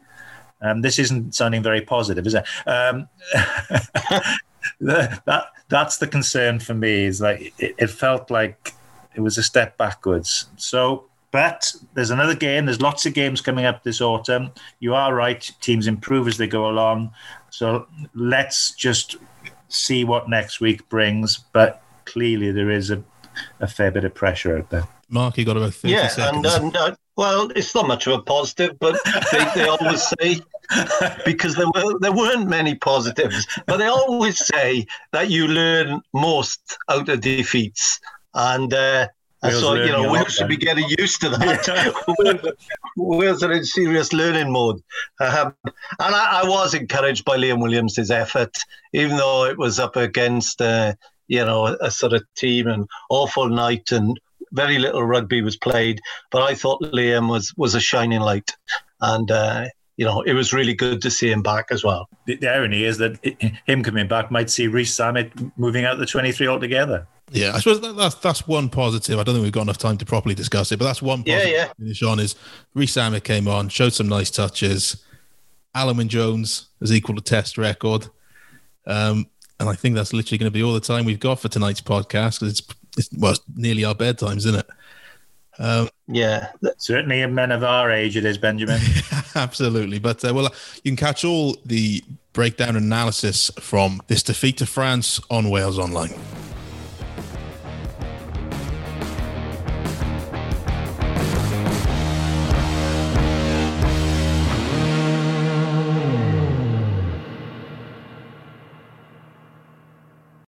Um, 0.61 0.83
this 0.83 0.99
isn't 0.99 1.35
sounding 1.35 1.63
very 1.63 1.81
positive, 1.81 2.27
is 2.27 2.35
it? 2.35 2.45
Um, 2.67 3.09
that 4.81 5.45
that's 5.69 5.99
the 5.99 6.07
concern 6.07 6.61
for 6.61 6.75
me. 6.75 7.07
Is 7.07 7.21
like 7.21 7.53
it, 7.59 7.75
it, 7.79 7.91
felt 7.91 8.31
like 8.31 8.73
it 9.15 9.21
was 9.21 9.39
a 9.39 9.43
step 9.43 9.77
backwards. 9.77 10.47
So, 10.57 11.05
but 11.31 11.73
there's 11.95 12.11
another 12.11 12.35
game. 12.35 12.67
There's 12.67 12.81
lots 12.81 13.05
of 13.07 13.15
games 13.15 13.41
coming 13.41 13.65
up 13.65 13.83
this 13.83 14.01
autumn. 14.01 14.51
You 14.81 14.95
are 14.95 15.15
right. 15.15 15.51
Teams 15.61 15.87
improve 15.87 16.27
as 16.27 16.39
they 16.39 16.47
go 16.47 16.69
along. 16.69 17.13
So 17.51 17.87
let's 18.15 18.73
just 18.73 19.17
see 19.77 20.05
what 20.05 20.29
next 20.29 20.61
week 20.61 20.89
brings. 20.89 21.39
But 21.53 21.83
clearly, 22.05 22.53
there 22.53 22.71
is 22.71 22.91
a, 22.91 23.03
a 23.61 23.67
fair 23.67 23.91
bit 23.91 24.05
of 24.05 24.15
pressure 24.15 24.57
out 24.57 24.71
there. 24.71 24.89
Mark, 25.09 25.39
you 25.39 25.45
got 25.45 25.57
about 25.57 25.75
30 25.75 25.93
yeah, 25.93 26.09
seconds. 26.09 26.55
And, 26.55 26.65
and, 26.65 26.77
uh, 26.77 26.97
well, 27.17 27.51
it's 27.55 27.75
not 27.75 27.87
much 27.87 28.07
of 28.07 28.15
a 28.15 28.23
positive, 28.23 28.79
but 28.79 28.99
they, 29.33 29.45
they 29.55 29.69
always 29.69 30.07
say 30.21 30.41
because 31.25 31.55
there 31.55 31.69
were 31.75 31.99
there 32.01 32.13
weren't 32.13 32.49
many 32.49 32.75
positives, 32.75 33.47
but 33.67 33.79
they 33.79 33.87
always 33.87 34.45
say 34.45 34.87
that 35.13 35.31
you 35.31 35.49
learn 35.49 36.01
most 36.13 36.77
out 36.91 37.09
of 37.09 37.21
defeats, 37.21 38.01
and 38.35 38.75
uh, 38.75 39.09
so 39.51 39.75
you 39.75 39.91
know 39.91 40.11
we 40.11 40.25
should 40.27 40.49
be 40.49 40.57
getting 40.57 40.89
used 40.99 41.21
to 41.23 41.31
that. 41.31 41.95
we're, 42.19 42.53
we're 43.37 43.53
in 43.53 43.65
serious 43.65 44.13
learning 44.13 44.53
mode, 44.53 44.83
um, 45.21 45.55
and 45.65 46.15
I, 46.15 46.43
I, 46.43 46.49
was 46.49 46.75
encouraged 46.75 47.25
by 47.25 47.37
Liam 47.37 47.61
Williams' 47.61 48.11
effort, 48.11 48.55
even 48.93 49.17
though 49.17 49.45
it 49.45 49.59
was 49.59 49.79
up 49.79 49.97
against. 49.97 50.61
Uh, 50.61 50.95
you 51.29 51.45
know, 51.45 51.77
a, 51.81 51.91
sort 51.91 52.13
of 52.13 52.23
team 52.37 52.69
and 52.69 52.87
awful 53.11 53.49
night 53.49 53.91
and 53.91 54.17
very 54.53 54.79
little 54.79 55.03
rugby 55.03 55.43
was 55.43 55.57
played, 55.57 56.01
but 56.31 56.43
I 56.43 56.55
thought 56.55 56.83
Liam 56.83 57.29
was 57.29 57.53
was 57.57 57.75
a 57.75 57.81
shining 57.81 58.21
light, 58.21 58.53
and 59.01 59.31
uh, 59.31 59.67
you 59.97 60.05
know 60.05 60.23
it 60.23 60.35
was 60.35 60.53
really 60.53 60.75
good 60.75 61.03
to 61.03 61.11
see 61.11 61.31
him 61.31 61.43
back 61.43 61.67
as 61.71 61.85
well. 61.85 62.09
The, 62.27 62.37
the 62.37 62.49
irony 62.49 62.85
is 62.85 62.99
that 62.99 63.19
it, 63.23 63.37
him 63.67 63.83
coming 63.83 64.09
back 64.09 64.31
might 64.31 64.51
see 64.51 64.67
Rees-Zammit 64.67 65.53
moving 65.57 65.85
out 65.85 65.99
the 65.99 66.07
twenty 66.07 66.33
three 66.33 66.47
altogether. 66.47 67.07
Yeah, 67.33 67.53
I 67.55 67.59
suppose 67.59 67.81
that, 67.81 67.97
that's 67.97 68.15
that's 68.17 68.47
one 68.47 68.69
positive. 68.69 69.19
I 69.19 69.25
don't 69.25 69.35
think 69.35 69.43
we've 69.43 69.53
got 69.53 69.63
enough 69.63 69.79
time 69.79 69.99
to 69.99 70.07
properly 70.07 70.35
discuss 70.35 70.71
it, 70.71 70.79
but 70.79 70.85
that's 70.85 71.03
one 71.03 71.25
positive. 71.25 71.51
Yeah, 71.51 71.73
yeah. 71.79 71.93
Sean 71.93 72.21
is 72.21 72.37
Rees-Zammit 72.75 73.25
came 73.25 73.49
on, 73.49 73.69
showed 73.69 73.93
some 73.93 74.09
nice 74.09 74.31
touches. 74.31 75.05
Alun 75.75 75.99
Wyn 75.99 76.09
Jones 76.09 76.69
has 76.81 76.93
equalled 76.93 77.19
a 77.19 77.23
test 77.23 77.59
record. 77.59 78.09
Um, 78.87 79.27
and 79.59 79.69
I 79.69 79.75
think 79.75 79.95
that's 79.95 80.13
literally 80.13 80.39
going 80.39 80.51
to 80.51 80.55
be 80.55 80.63
all 80.63 80.73
the 80.73 80.81
time 80.81 81.05
we've 81.05 81.21
got 81.21 81.41
for 81.41 81.49
tonight's 81.49 81.81
podcast 81.81 82.41
because 82.41 82.61
it's, 82.61 82.63
it's 82.97 83.09
well, 83.19 83.33
it's 83.33 83.41
nearly 83.55 83.85
our 83.85 83.95
bedtimes, 83.95 84.39
isn't 84.39 84.57
it? 84.57 84.67
Um, 85.59 85.89
yeah, 86.07 86.49
certainly 86.77 87.23
in 87.23 87.35
men 87.35 87.51
of 87.51 87.65
our 87.65 87.91
age, 87.91 88.17
it 88.17 88.25
is 88.25 88.39
Benjamin. 88.39 88.81
absolutely, 89.35 89.99
but 89.99 90.25
uh, 90.25 90.35
well, 90.35 90.53
you 90.85 90.91
can 90.91 90.97
catch 90.97 91.25
all 91.25 91.57
the 91.65 92.05
breakdown 92.33 92.77
analysis 92.77 93.51
from 93.59 94.03
this 94.07 94.23
defeat 94.23 94.59
to 94.59 94.67
France 94.67 95.21
on 95.31 95.49
Wales 95.49 95.79
Online. 95.79 96.13